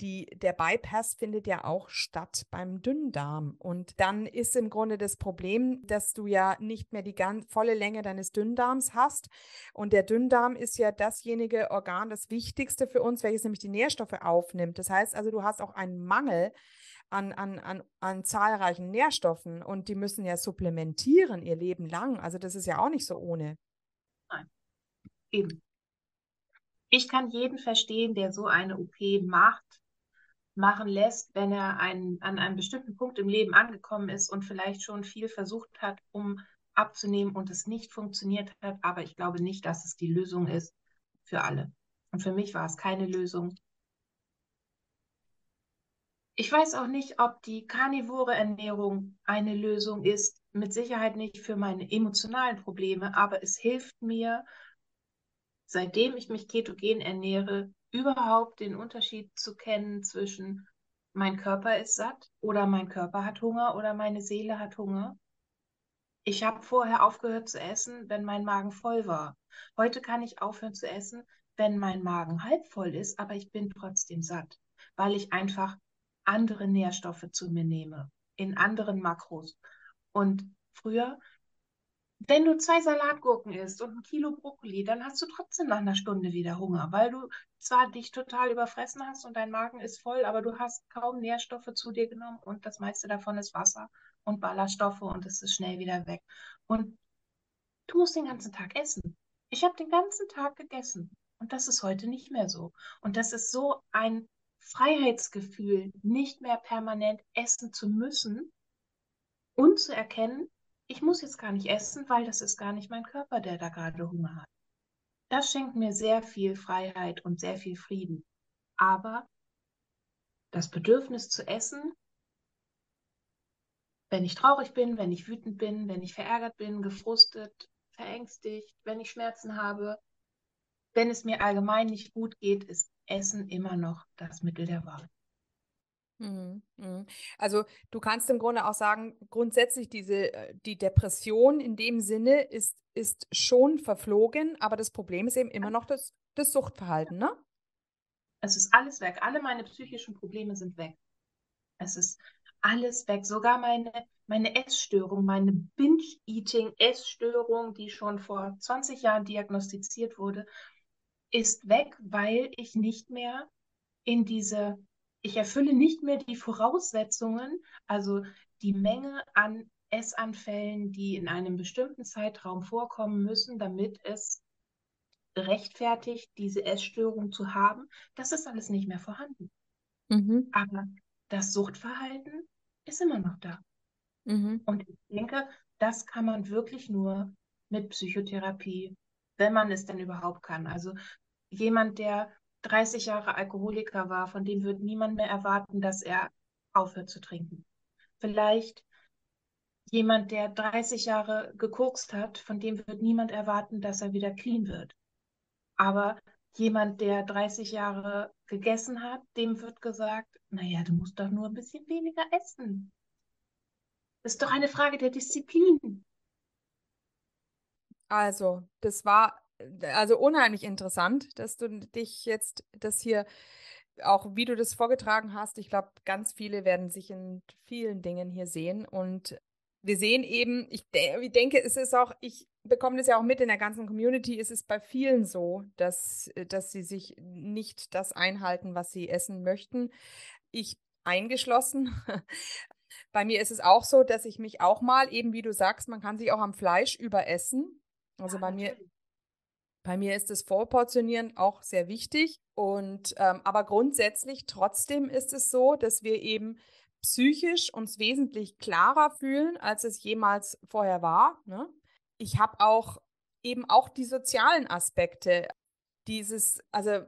[0.00, 3.56] die, der Bypass findet ja auch statt beim Dünndarm.
[3.58, 7.74] Und dann ist im Grunde das Problem, dass du ja nicht mehr die ganz, volle
[7.74, 9.28] Länge deines Dünndarms hast.
[9.74, 14.12] Und der Dünndarm ist ja dasjenige Organ, das wichtigste für uns, welches nämlich die Nährstoffe
[14.20, 14.78] aufnimmt.
[14.78, 16.52] Das heißt also, du hast auch einen Mangel
[17.10, 22.18] an, an, an, an zahlreichen Nährstoffen und die müssen ja supplementieren ihr Leben lang.
[22.18, 23.56] Also das ist ja auch nicht so ohne.
[24.30, 24.48] Nein,
[25.30, 25.62] eben.
[26.90, 29.80] Ich kann jeden verstehen, der so eine OP macht,
[30.54, 34.82] machen lässt, wenn er ein, an einem bestimmten Punkt im Leben angekommen ist und vielleicht
[34.82, 36.40] schon viel versucht hat, um
[36.74, 38.78] abzunehmen und es nicht funktioniert hat.
[38.82, 40.74] Aber ich glaube nicht, dass es die Lösung ist
[41.24, 41.72] für alle.
[42.10, 43.54] Und für mich war es keine Lösung.
[46.40, 50.40] Ich weiß auch nicht, ob die karnivore Ernährung eine Lösung ist.
[50.52, 54.44] Mit Sicherheit nicht für meine emotionalen Probleme, aber es hilft mir,
[55.66, 60.68] seitdem ich mich ketogen ernähre, überhaupt den Unterschied zu kennen zwischen
[61.12, 65.18] mein Körper ist satt oder mein Körper hat Hunger oder meine Seele hat Hunger.
[66.22, 69.36] Ich habe vorher aufgehört zu essen, wenn mein Magen voll war.
[69.76, 71.24] Heute kann ich aufhören zu essen,
[71.56, 74.56] wenn mein Magen halb voll ist, aber ich bin trotzdem satt,
[74.94, 75.76] weil ich einfach
[76.28, 79.58] andere Nährstoffe zu mir nehme, in anderen Makros.
[80.12, 81.18] Und früher
[82.26, 85.94] wenn du zwei Salatgurken isst und ein Kilo Brokkoli, dann hast du trotzdem nach einer
[85.94, 90.24] Stunde wieder Hunger, weil du zwar dich total überfressen hast und dein Magen ist voll,
[90.24, 93.88] aber du hast kaum Nährstoffe zu dir genommen und das meiste davon ist Wasser
[94.24, 96.22] und Ballaststoffe und es ist schnell wieder weg.
[96.66, 96.98] Und
[97.86, 99.16] du musst den ganzen Tag essen.
[99.50, 102.72] Ich habe den ganzen Tag gegessen und das ist heute nicht mehr so.
[103.00, 104.28] Und das ist so ein
[104.68, 108.52] Freiheitsgefühl, nicht mehr permanent essen zu müssen
[109.54, 110.48] und zu erkennen,
[110.88, 113.68] ich muss jetzt gar nicht essen, weil das ist gar nicht mein Körper, der da
[113.68, 114.48] gerade Hunger hat.
[115.30, 118.24] Das schenkt mir sehr viel Freiheit und sehr viel Frieden.
[118.76, 119.26] Aber
[120.50, 121.92] das Bedürfnis zu essen,
[124.10, 129.00] wenn ich traurig bin, wenn ich wütend bin, wenn ich verärgert bin, gefrustet, verängstigt, wenn
[129.00, 129.98] ich Schmerzen habe,
[130.94, 135.08] wenn es mir allgemein nicht gut geht, ist Essen immer noch das Mittel der Wahl.
[136.18, 137.06] Mhm, mhm.
[137.38, 142.42] Also du kannst im Grunde auch sagen, grundsätzlich diese äh, die Depression in dem Sinne
[142.42, 147.30] ist, ist schon verflogen, aber das Problem ist eben immer noch das, das Suchtverhalten, ne?
[148.40, 149.18] Es ist alles weg.
[149.20, 150.96] Alle meine psychischen Probleme sind weg.
[151.78, 152.20] Es ist
[152.60, 153.24] alles weg.
[153.24, 153.90] Sogar meine,
[154.26, 160.46] meine Essstörung, meine Binge-Eating-Essstörung, die schon vor 20 Jahren diagnostiziert wurde,
[161.30, 163.48] ist weg, weil ich nicht mehr
[164.04, 164.78] in diese
[165.22, 168.24] ich erfülle nicht mehr die Voraussetzungen, also
[168.62, 174.42] die Menge an Essanfällen, die in einem bestimmten Zeitraum vorkommen müssen, damit es
[175.36, 179.50] rechtfertigt, diese Essstörung zu haben, das ist alles nicht mehr vorhanden.
[180.08, 180.48] Mhm.
[180.52, 180.86] Aber
[181.28, 182.46] das Suchtverhalten
[182.84, 183.60] ist immer noch da.
[184.24, 184.62] Mhm.
[184.66, 185.48] Und ich denke,
[185.78, 187.32] das kann man wirklich nur
[187.68, 188.96] mit Psychotherapie,
[189.38, 190.66] wenn man es denn überhaupt kann.
[190.66, 190.94] Also
[191.50, 192.30] jemand, der
[192.62, 196.30] 30 Jahre Alkoholiker war, von dem wird niemand mehr erwarten, dass er
[196.72, 197.64] aufhört zu trinken.
[198.18, 198.84] Vielleicht
[199.90, 204.66] jemand, der 30 Jahre gekokst hat, von dem wird niemand erwarten, dass er wieder clean
[204.66, 204.94] wird.
[205.76, 206.18] Aber
[206.56, 211.54] jemand, der 30 Jahre gegessen hat, dem wird gesagt, naja, du musst doch nur ein
[211.54, 212.92] bisschen weniger essen.
[214.22, 216.04] Das ist doch eine Frage der Disziplin.
[218.08, 219.40] Also, das war
[219.82, 223.26] also unheimlich interessant, dass du dich jetzt das hier
[224.04, 228.30] auch wie du das vorgetragen hast, ich glaube, ganz viele werden sich in vielen Dingen
[228.30, 229.36] hier sehen und
[229.82, 233.22] wir sehen eben, ich, de ich denke, es ist auch, ich bekomme das ja auch
[233.22, 237.94] mit in der ganzen Community, es ist bei vielen so, dass, dass sie sich nicht
[237.94, 239.90] das einhalten, was sie essen möchten.
[240.50, 241.94] Ich eingeschlossen.
[243.12, 245.88] Bei mir ist es auch so, dass ich mich auch mal, eben wie du sagst,
[245.88, 247.77] man kann sich auch am Fleisch überessen.
[248.18, 248.76] Also ja, bei mir,
[249.84, 252.40] bei mir ist das Vorportionieren auch sehr wichtig.
[252.54, 256.58] Und ähm, aber grundsätzlich trotzdem ist es so, dass wir eben
[257.02, 261.40] psychisch uns wesentlich klarer fühlen, als es jemals vorher war.
[261.46, 261.68] Ne?
[262.18, 262.98] Ich habe auch
[263.42, 265.48] eben auch die sozialen Aspekte.
[266.06, 267.04] Dieses, also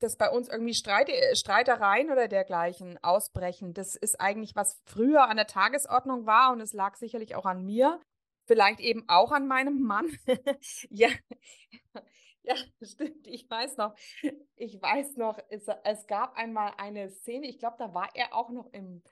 [0.00, 3.74] dass bei uns irgendwie Streit, Streitereien oder dergleichen ausbrechen.
[3.74, 7.64] Das ist eigentlich, was früher an der Tagesordnung war und es lag sicherlich auch an
[7.64, 8.00] mir.
[8.46, 10.06] Vielleicht eben auch an meinem Mann.
[10.90, 11.08] ja,
[12.42, 13.26] ja, stimmt.
[13.26, 13.94] Ich weiß noch,
[14.56, 18.50] ich weiß noch, es, es gab einmal eine Szene, ich glaube, da war er auch
[18.50, 19.02] noch im,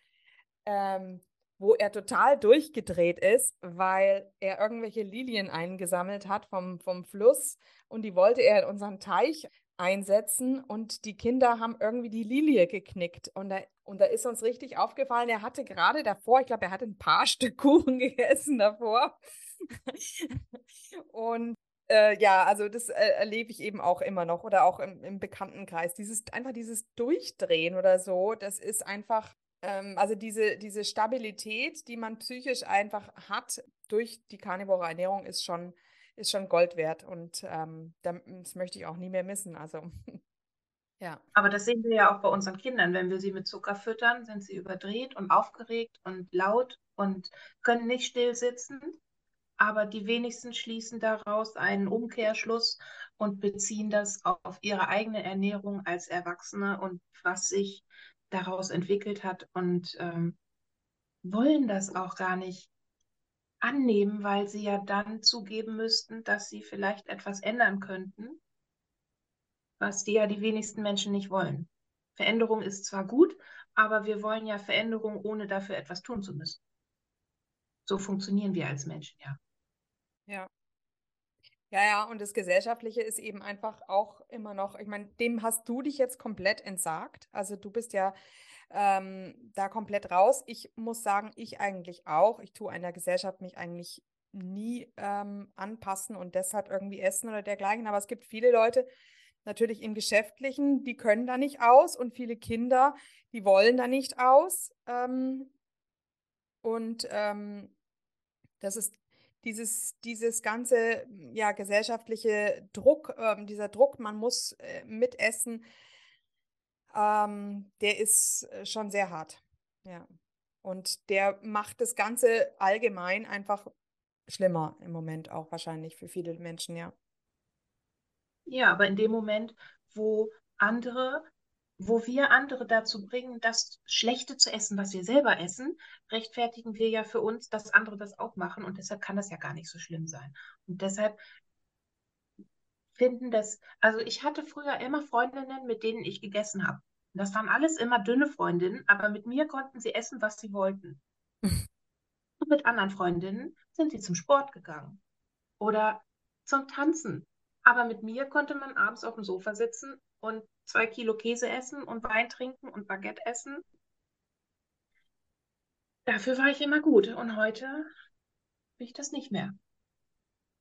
[0.66, 1.20] ähm,
[1.58, 7.56] wo er total durchgedreht ist, weil er irgendwelche Lilien eingesammelt hat vom, vom Fluss
[7.88, 9.48] und die wollte er in unseren Teich
[9.82, 13.32] einsetzen und die Kinder haben irgendwie die Lilie geknickt.
[13.34, 16.70] Und da, und da ist uns richtig aufgefallen, er hatte gerade davor, ich glaube, er
[16.70, 19.18] hatte ein paar Stück Kuchen gegessen davor.
[21.12, 21.56] und
[21.90, 25.18] äh, ja, also das äh, erlebe ich eben auch immer noch oder auch im, im,
[25.18, 25.94] Bekanntenkreis.
[25.94, 31.96] Dieses, einfach dieses Durchdrehen oder so, das ist einfach, ähm, also diese, diese Stabilität, die
[31.96, 35.74] man psychisch einfach hat durch die karnivore Ernährung, ist schon
[36.16, 39.56] ist schon Gold wert und ähm, das möchte ich auch nie mehr missen.
[39.56, 39.90] Also
[41.00, 41.20] ja.
[41.34, 42.92] Aber das sehen wir ja auch bei unseren Kindern.
[42.92, 47.30] Wenn wir sie mit Zucker füttern, sind sie überdreht und aufgeregt und laut und
[47.62, 48.80] können nicht still sitzen.
[49.56, 52.78] Aber die wenigsten schließen daraus einen Umkehrschluss
[53.16, 57.84] und beziehen das auf ihre eigene Ernährung als Erwachsene und was sich
[58.30, 60.36] daraus entwickelt hat und ähm,
[61.22, 62.71] wollen das auch gar nicht
[63.62, 68.40] annehmen, weil sie ja dann zugeben müssten, dass sie vielleicht etwas ändern könnten,
[69.78, 71.68] was die ja die wenigsten Menschen nicht wollen.
[72.14, 73.36] Veränderung ist zwar gut,
[73.74, 76.60] aber wir wollen ja Veränderung, ohne dafür etwas tun zu müssen.
[77.84, 79.38] So funktionieren wir als Menschen, ja.
[80.26, 80.48] Ja.
[81.70, 85.66] Ja, ja, und das Gesellschaftliche ist eben einfach auch immer noch, ich meine, dem hast
[85.68, 87.28] du dich jetzt komplett entsagt.
[87.32, 88.12] Also du bist ja
[88.72, 90.42] ähm, da komplett raus.
[90.46, 92.40] Ich muss sagen, ich eigentlich auch.
[92.40, 94.02] Ich tue einer Gesellschaft mich eigentlich
[94.32, 97.86] nie ähm, anpassen und deshalb irgendwie essen oder dergleichen.
[97.86, 98.86] Aber es gibt viele Leute,
[99.44, 102.94] natürlich im Geschäftlichen, die können da nicht aus und viele Kinder,
[103.32, 104.72] die wollen da nicht aus.
[104.86, 105.50] Ähm,
[106.60, 107.74] und ähm,
[108.60, 108.94] das ist
[109.44, 115.64] dieses, dieses ganze ja, gesellschaftliche Druck, ähm, dieser Druck, man muss äh, mitessen,
[116.94, 119.42] ähm, der ist äh, schon sehr hart.
[119.84, 120.06] Ja.
[120.62, 123.66] Und der macht das Ganze allgemein einfach
[124.28, 126.92] schlimmer im Moment auch wahrscheinlich für viele Menschen, ja.
[128.44, 129.54] Ja, aber in dem Moment,
[129.94, 131.24] wo andere,
[131.78, 135.76] wo wir andere dazu bringen, das Schlechte zu essen, was wir selber essen,
[136.10, 139.36] rechtfertigen wir ja für uns, dass andere das auch machen und deshalb kann das ja
[139.36, 140.34] gar nicht so schlimm sein.
[140.66, 141.18] Und deshalb
[142.94, 146.80] finden das, also ich hatte früher immer Freundinnen, mit denen ich gegessen habe.
[147.14, 151.00] Das waren alles immer dünne Freundinnen, aber mit mir konnten sie essen, was sie wollten.
[151.42, 155.00] Und mit anderen Freundinnen sind sie zum Sport gegangen
[155.58, 156.02] oder
[156.44, 157.26] zum Tanzen.
[157.62, 161.84] Aber mit mir konnte man abends auf dem Sofa sitzen und zwei Kilo Käse essen
[161.84, 163.62] und Wein trinken und Baguette essen.
[166.04, 167.08] Dafür war ich immer gut.
[167.08, 167.66] Und heute
[168.78, 169.54] bin ich das nicht mehr.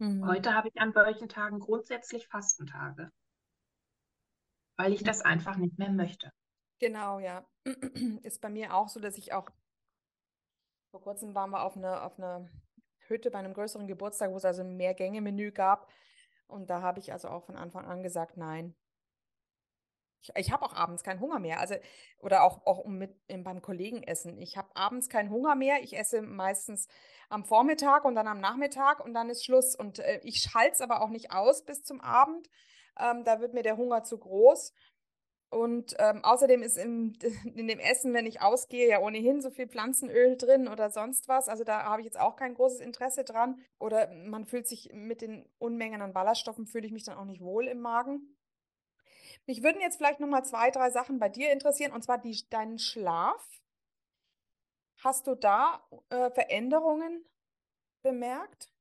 [0.02, 0.26] Mhm.
[0.26, 3.12] Heute habe ich an solchen Tagen grundsätzlich Fastentage,
[4.76, 6.32] weil ich das einfach nicht mehr möchte.
[6.80, 7.45] Genau, ja.
[8.24, 9.47] Ist bei mir auch so, dass ich auch
[10.89, 12.49] vor kurzem waren wir auf eine, auf eine
[13.08, 15.88] Hütte bei einem größeren Geburtstag, wo es also ein Mehrgänge-Menü gab.
[16.47, 18.76] Und da habe ich also auch von Anfang an gesagt, nein.
[20.22, 21.59] Ich, ich habe auch abends keinen Hunger mehr.
[21.59, 21.76] Also,
[22.19, 24.41] oder auch, auch mit, beim Kollegen essen.
[24.41, 25.82] Ich habe abends keinen Hunger mehr.
[25.82, 26.88] Ich esse meistens
[27.30, 29.76] am Vormittag und dann am Nachmittag und dann ist Schluss.
[29.76, 32.49] Und äh, ich schalte es aber auch nicht aus bis zum Abend.
[32.99, 34.74] Ähm, da wird mir der Hunger zu groß.
[35.49, 37.13] Und ähm, außerdem ist im,
[37.55, 41.49] in dem Essen, wenn ich ausgehe, ja ohnehin so viel Pflanzenöl drin oder sonst was.
[41.49, 43.59] Also da habe ich jetzt auch kein großes Interesse dran.
[43.80, 47.41] Oder man fühlt sich mit den Unmengen an Ballaststoffen, fühle ich mich dann auch nicht
[47.41, 48.38] wohl im Magen.
[49.45, 52.79] Mich würden jetzt vielleicht nochmal zwei, drei Sachen bei dir interessieren, und zwar die, deinen
[52.79, 53.61] Schlaf.
[55.03, 57.25] Hast du da äh, Veränderungen
[58.03, 58.71] bemerkt?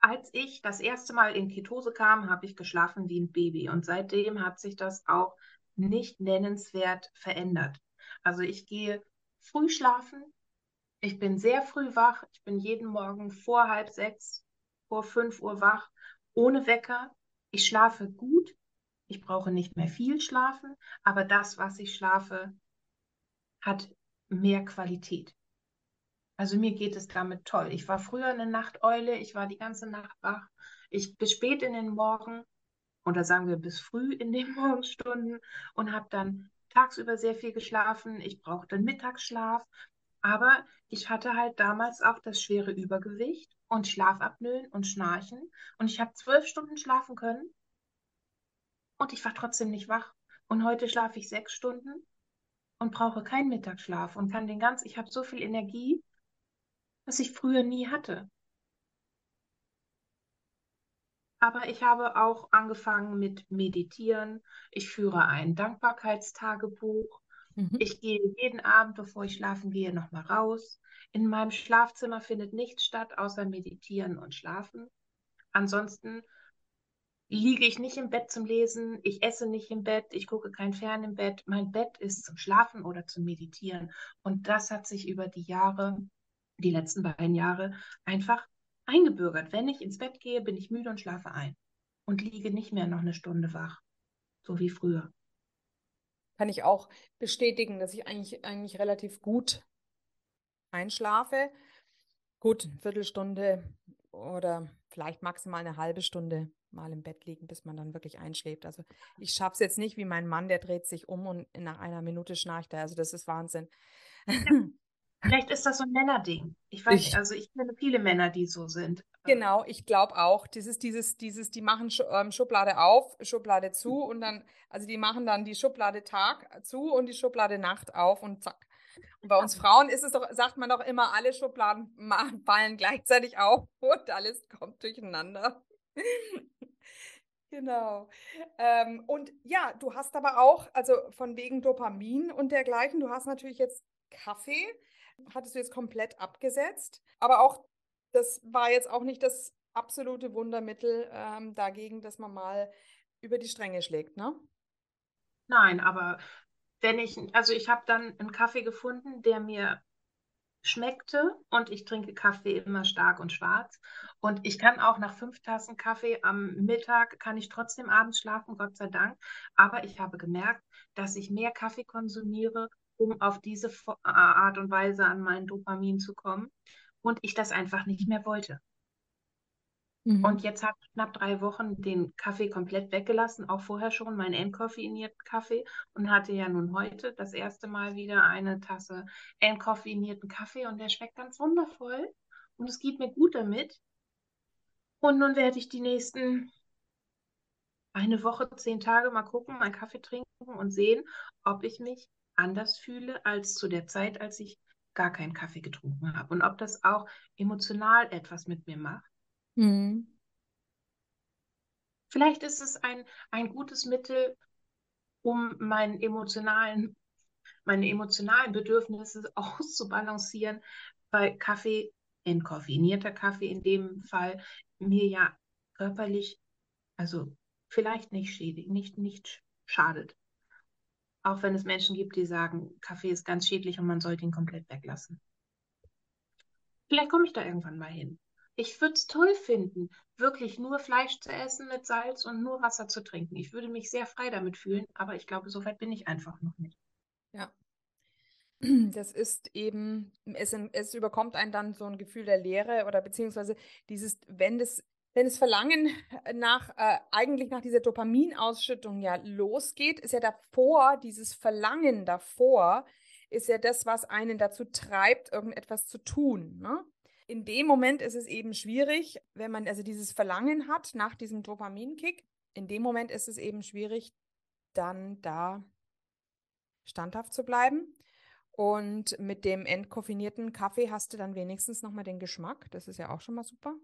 [0.00, 3.84] Als ich das erste Mal in Ketose kam, habe ich geschlafen wie ein Baby und
[3.86, 5.34] seitdem hat sich das auch
[5.76, 7.78] nicht nennenswert verändert.
[8.22, 9.02] Also ich gehe
[9.40, 10.22] früh schlafen,
[11.00, 12.24] Ich bin sehr früh wach.
[12.32, 14.44] Ich bin jeden Morgen vor halb sechs,
[14.88, 15.90] vor fünf Uhr wach,
[16.34, 17.14] ohne Wecker.
[17.52, 18.54] Ich schlafe gut.
[19.10, 22.54] Ich brauche nicht mehr viel schlafen, aber das, was ich schlafe,
[23.60, 23.92] hat
[24.28, 25.34] mehr Qualität.
[26.36, 27.72] Also mir geht es damit toll.
[27.72, 30.48] Ich war früher eine Nachteule, ich war die ganze Nacht wach.
[30.90, 32.44] Ich bis spät in den Morgen
[33.04, 35.40] oder sagen wir bis früh in den Morgenstunden
[35.74, 38.20] und habe dann tagsüber sehr viel geschlafen.
[38.20, 39.66] Ich brauchte Mittagsschlaf,
[40.20, 45.98] aber ich hatte halt damals auch das schwere Übergewicht und Schlafapnoen und Schnarchen und ich
[45.98, 47.52] habe zwölf Stunden schlafen können
[49.00, 50.12] und ich war trotzdem nicht wach.
[50.46, 52.06] Und heute schlafe ich sechs Stunden
[52.78, 56.02] und brauche keinen Mittagsschlaf und kann den ganzen, ich habe so viel Energie,
[57.06, 58.28] was ich früher nie hatte.
[61.38, 64.42] Aber ich habe auch angefangen mit Meditieren.
[64.70, 67.20] Ich führe ein Dankbarkeitstagebuch.
[67.54, 67.76] Mhm.
[67.78, 70.78] Ich gehe jeden Abend, bevor ich schlafen gehe, nochmal raus.
[71.12, 74.90] In meinem Schlafzimmer findet nichts statt, außer Meditieren und Schlafen.
[75.52, 76.22] Ansonsten
[77.30, 80.72] liege ich nicht im Bett zum Lesen, ich esse nicht im Bett, ich gucke kein
[80.72, 81.42] Fern im Bett.
[81.46, 83.92] Mein Bett ist zum Schlafen oder zum Meditieren.
[84.22, 85.96] Und das hat sich über die Jahre,
[86.58, 87.74] die letzten beiden Jahre,
[88.04, 88.44] einfach
[88.84, 89.52] eingebürgert.
[89.52, 91.56] Wenn ich ins Bett gehe, bin ich müde und schlafe ein
[92.04, 93.80] und liege nicht mehr noch eine Stunde wach,
[94.42, 95.12] so wie früher.
[96.36, 96.88] Kann ich auch
[97.20, 99.62] bestätigen, dass ich eigentlich, eigentlich relativ gut
[100.72, 101.52] einschlafe.
[102.40, 103.62] Gut, eine Viertelstunde
[104.10, 108.66] oder vielleicht maximal eine halbe Stunde mal im Bett liegen, bis man dann wirklich einschläft.
[108.66, 108.84] Also
[109.18, 112.02] ich schaffe es jetzt nicht wie mein Mann, der dreht sich um und nach einer
[112.02, 112.82] Minute schnarcht er.
[112.82, 113.68] Also das ist Wahnsinn.
[115.22, 116.56] Vielleicht ist das so ein Männerding.
[116.70, 119.04] Ich weiß nicht, also ich kenne viele Männer, die so sind.
[119.24, 120.46] Genau, ich glaube auch.
[120.46, 125.26] Dieses, dieses, dieses, die machen ähm, Schublade auf, Schublade zu und dann, also die machen
[125.26, 128.66] dann die Schublade Tag zu und die Schublade Nacht auf und zack.
[129.22, 131.94] Und bei uns Frauen ist es doch, sagt man doch immer, alle Schubladen
[132.46, 135.62] fallen gleichzeitig auf und alles kommt durcheinander.
[137.52, 138.08] Genau.
[138.58, 143.26] Ähm, und ja, du hast aber auch, also von wegen Dopamin und dergleichen, du hast
[143.26, 144.68] natürlich jetzt Kaffee
[145.34, 147.02] hattest du jetzt komplett abgesetzt.
[147.18, 147.64] Aber auch,
[148.12, 152.72] das war jetzt auch nicht das absolute Wundermittel ähm, dagegen, dass man mal
[153.20, 154.34] über die Stränge schlägt, ne?
[155.46, 156.18] Nein, aber
[156.80, 159.82] wenn ich, also ich habe dann einen Kaffee gefunden, der mir
[160.62, 163.80] schmeckte und ich trinke Kaffee immer stark und schwarz.
[164.20, 168.56] Und ich kann auch nach fünf Tassen Kaffee am Mittag, kann ich trotzdem abends schlafen,
[168.56, 169.18] Gott sei Dank.
[169.56, 170.62] Aber ich habe gemerkt,
[170.94, 172.68] dass ich mehr Kaffee konsumiere
[173.00, 176.50] um auf diese Art und Weise an mein Dopamin zu kommen.
[177.00, 178.60] Und ich das einfach nicht mehr wollte.
[180.04, 180.24] Mhm.
[180.24, 184.34] Und jetzt habe ich knapp drei Wochen den Kaffee komplett weggelassen, auch vorher schon meinen
[184.34, 189.04] entkoffeinierten Kaffee und hatte ja nun heute das erste Mal wieder eine Tasse
[189.40, 192.08] entkoffeinierten Kaffee und der schmeckt ganz wundervoll
[192.56, 193.78] und es geht mir gut damit.
[195.00, 196.50] Und nun werde ich die nächsten
[197.92, 201.02] eine Woche, zehn Tage mal gucken, meinen Kaffee trinken und sehen,
[201.44, 204.58] ob ich mich anders fühle als zu der Zeit, als ich
[204.94, 206.32] gar keinen Kaffee getrunken habe.
[206.32, 209.09] Und ob das auch emotional etwas mit mir macht.
[209.56, 210.06] Mhm.
[212.10, 214.36] Vielleicht ist es ein, ein gutes Mittel,
[215.22, 216.96] um meinen emotionalen,
[217.64, 220.60] meine emotionalen Bedürfnisse auszubalancieren,
[221.10, 221.92] weil Kaffee,
[222.24, 224.42] entkoffeinierter Kaffee in dem Fall,
[224.78, 225.36] mir ja
[225.74, 226.38] körperlich,
[226.96, 227.36] also
[227.68, 230.16] vielleicht nicht schädigt, nicht, nicht schadet.
[231.22, 234.32] Auch wenn es Menschen gibt, die sagen, Kaffee ist ganz schädlich und man sollte ihn
[234.32, 235.20] komplett weglassen.
[236.88, 238.18] Vielleicht komme ich da irgendwann mal hin.
[238.60, 239.88] Ich würde es toll finden,
[240.18, 243.36] wirklich nur Fleisch zu essen mit Salz und nur Wasser zu trinken.
[243.36, 246.42] Ich würde mich sehr frei damit fühlen, aber ich glaube, so weit bin ich einfach
[246.42, 246.78] noch nicht.
[247.32, 247.50] Ja.
[248.92, 253.56] Das ist eben, es, es überkommt einen dann so ein Gefühl der Leere oder beziehungsweise
[253.88, 254.84] dieses, wenn das
[255.14, 255.88] wenn das Verlangen
[256.34, 262.84] nach äh, eigentlich nach dieser Dopaminausschüttung ja losgeht, ist ja davor, dieses Verlangen davor,
[263.30, 266.58] ist ja das, was einen dazu treibt, irgendetwas zu tun.
[266.60, 266.84] Ne?
[267.30, 271.44] In dem Moment ist es eben schwierig, wenn man also dieses Verlangen hat nach diesem
[271.44, 272.26] Dopaminkick.
[272.54, 274.12] In dem Moment ist es eben schwierig,
[274.72, 275.62] dann da
[276.84, 277.94] standhaft zu bleiben.
[278.50, 282.66] Und mit dem entkoffinierten Kaffee hast du dann wenigstens nochmal den Geschmack.
[282.72, 283.76] Das ist ja auch schon mal super.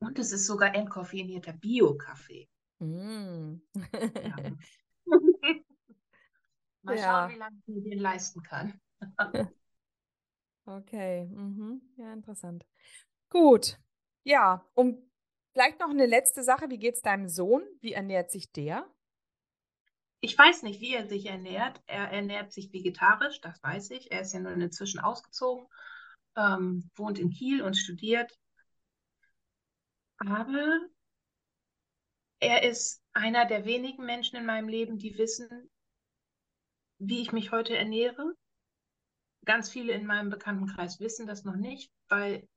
[0.00, 2.48] Und es ist sogar entkoffinierter Bio-Kaffee.
[2.80, 3.60] Mm.
[3.76, 4.36] ja.
[6.82, 7.02] Mal ja.
[7.02, 8.80] schauen, wie lange ich mir den leisten kann.
[10.66, 11.80] okay, mhm.
[11.96, 12.66] ja, interessant.
[13.30, 13.78] Gut,
[14.22, 14.98] ja, um
[15.52, 16.70] vielleicht noch eine letzte Sache.
[16.70, 17.62] Wie geht es deinem Sohn?
[17.80, 18.86] Wie ernährt sich der?
[20.20, 21.82] Ich weiß nicht, wie er sich ernährt.
[21.86, 24.10] Er ernährt sich vegetarisch, das weiß ich.
[24.10, 25.66] Er ist ja nun inzwischen ausgezogen
[26.36, 28.32] ähm, wohnt in Kiel und studiert.
[30.18, 30.80] Aber
[32.40, 35.70] er ist einer der wenigen Menschen in meinem Leben, die wissen,
[36.98, 38.34] wie ich mich heute ernähre.
[39.44, 42.48] Ganz viele in meinem Bekanntenkreis wissen das noch nicht, weil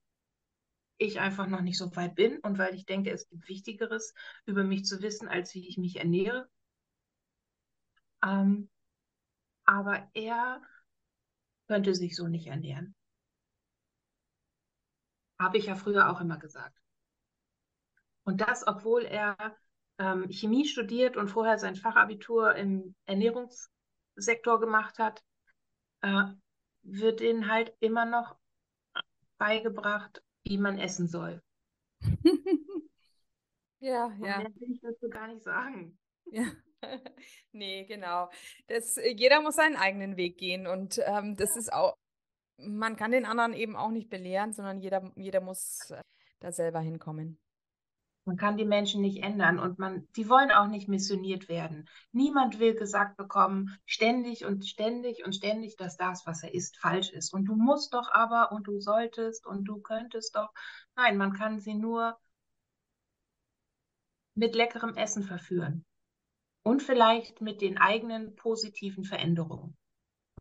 [0.98, 4.14] ich einfach noch nicht so weit bin und weil ich denke, es gibt Wichtigeres
[4.46, 6.50] über mich zu wissen, als wie ich mich ernähre.
[8.24, 8.70] Ähm,
[9.66, 10.62] aber er
[11.68, 12.96] könnte sich so nicht ernähren.
[15.40, 16.82] Habe ich ja früher auch immer gesagt.
[18.24, 19.56] Und das, obwohl er
[20.00, 25.24] ähm, Chemie studiert und vorher sein Fachabitur im Ernährungssektor gemacht hat,
[26.02, 26.24] äh,
[26.88, 28.38] wird ihnen halt immer noch
[29.38, 31.42] beigebracht, wie man essen soll.
[33.80, 34.38] ja, Und ja.
[34.40, 35.98] mehr will ich dazu gar nicht sagen.
[36.32, 36.46] Ja.
[37.54, 38.30] Nee, genau.
[38.68, 41.98] Das, jeder muss seinen eigenen Weg gehen und ähm, das ist auch,
[42.58, 46.04] man kann den anderen eben auch nicht belehren, sondern jeder, jeder muss äh,
[46.40, 47.40] da selber hinkommen.
[48.28, 51.88] Man kann die Menschen nicht ändern und man, die wollen auch nicht missioniert werden.
[52.12, 57.10] Niemand will gesagt bekommen, ständig und ständig und ständig, dass das, was er isst, falsch
[57.10, 57.34] ist.
[57.34, 60.52] Und du musst doch aber und du solltest und du könntest doch.
[60.98, 62.20] Nein, man kann sie nur
[64.36, 65.86] mit leckerem Essen verführen
[66.64, 69.78] und vielleicht mit den eigenen positiven Veränderungen.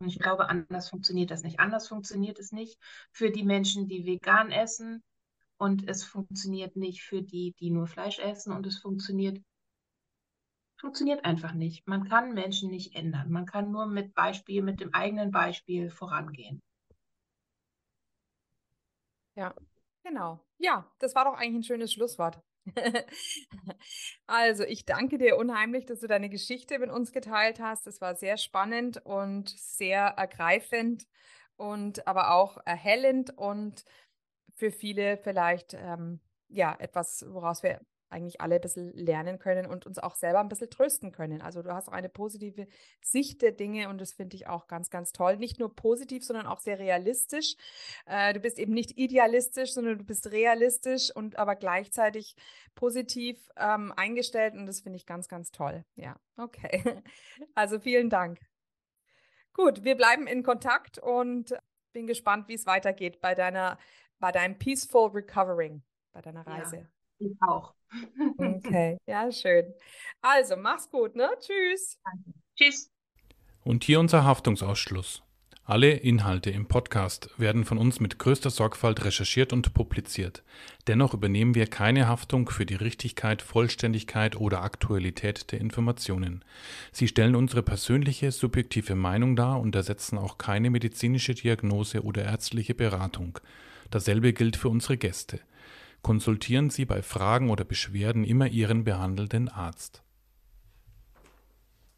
[0.01, 1.61] Und ich glaube, anders funktioniert das nicht.
[1.61, 2.77] Anders funktioniert es nicht
[3.13, 5.01] für die Menschen, die vegan essen
[5.57, 9.41] und es funktioniert nicht für die, die nur Fleisch essen und es funktioniert
[10.79, 11.87] funktioniert einfach nicht.
[11.87, 13.31] Man kann Menschen nicht ändern.
[13.31, 16.61] Man kann nur mit Beispiel, mit dem eigenen Beispiel vorangehen.
[19.35, 19.53] Ja,
[20.03, 20.39] genau.
[20.57, 22.41] Ja, das war doch eigentlich ein schönes Schlusswort.
[24.27, 27.87] Also, ich danke dir unheimlich, dass du deine Geschichte mit uns geteilt hast.
[27.87, 31.07] Es war sehr spannend und sehr ergreifend
[31.55, 33.83] und aber auch erhellend und
[34.57, 37.79] für viele vielleicht ähm, ja etwas, woraus wir
[38.09, 41.41] eigentlich alle ein bisschen lernen können und uns auch selber ein bisschen trösten können.
[41.41, 42.67] Also du hast auch eine positive
[43.01, 45.37] Sicht der Dinge und das finde ich auch ganz, ganz toll.
[45.37, 47.55] Nicht nur positiv, sondern auch sehr realistisch.
[48.05, 52.35] Äh, du bist eben nicht idealistisch, sondern du bist realistisch und aber gleichzeitig
[52.75, 55.83] positiv ähm, eingestellt und das finde ich ganz, ganz toll.
[55.95, 56.81] Ja, okay.
[57.55, 58.39] Also vielen Dank.
[59.53, 61.53] Gut, wir bleiben in Kontakt und
[61.91, 63.79] bin gespannt, wie es weitergeht bei deiner,
[64.19, 65.81] bei deinem Peaceful Recovering,
[66.13, 66.87] bei deiner Reise.
[67.19, 67.73] Ja, ich auch.
[68.37, 69.73] Okay, ja, schön.
[70.21, 71.29] Also, mach's gut, ne?
[71.39, 71.99] Tschüss.
[72.03, 72.33] Danke.
[72.55, 72.91] Tschüss.
[73.63, 75.23] Und hier unser Haftungsausschluss.
[75.69, 80.43] Alle Inhalte im Podcast werden von uns mit größter Sorgfalt recherchiert und publiziert.
[80.87, 86.45] Dennoch übernehmen wir keine Haftung für die Richtigkeit, Vollständigkeit oder Aktualität der Informationen.
[86.93, 92.73] Sie stellen unsere persönliche, subjektive Meinung dar und ersetzen auch keine medizinische Diagnose oder ärztliche
[92.73, 93.39] Beratung.
[93.89, 95.39] Dasselbe gilt für unsere Gäste.
[96.01, 100.03] Konsultieren Sie bei Fragen oder Beschwerden immer Ihren behandelnden Arzt.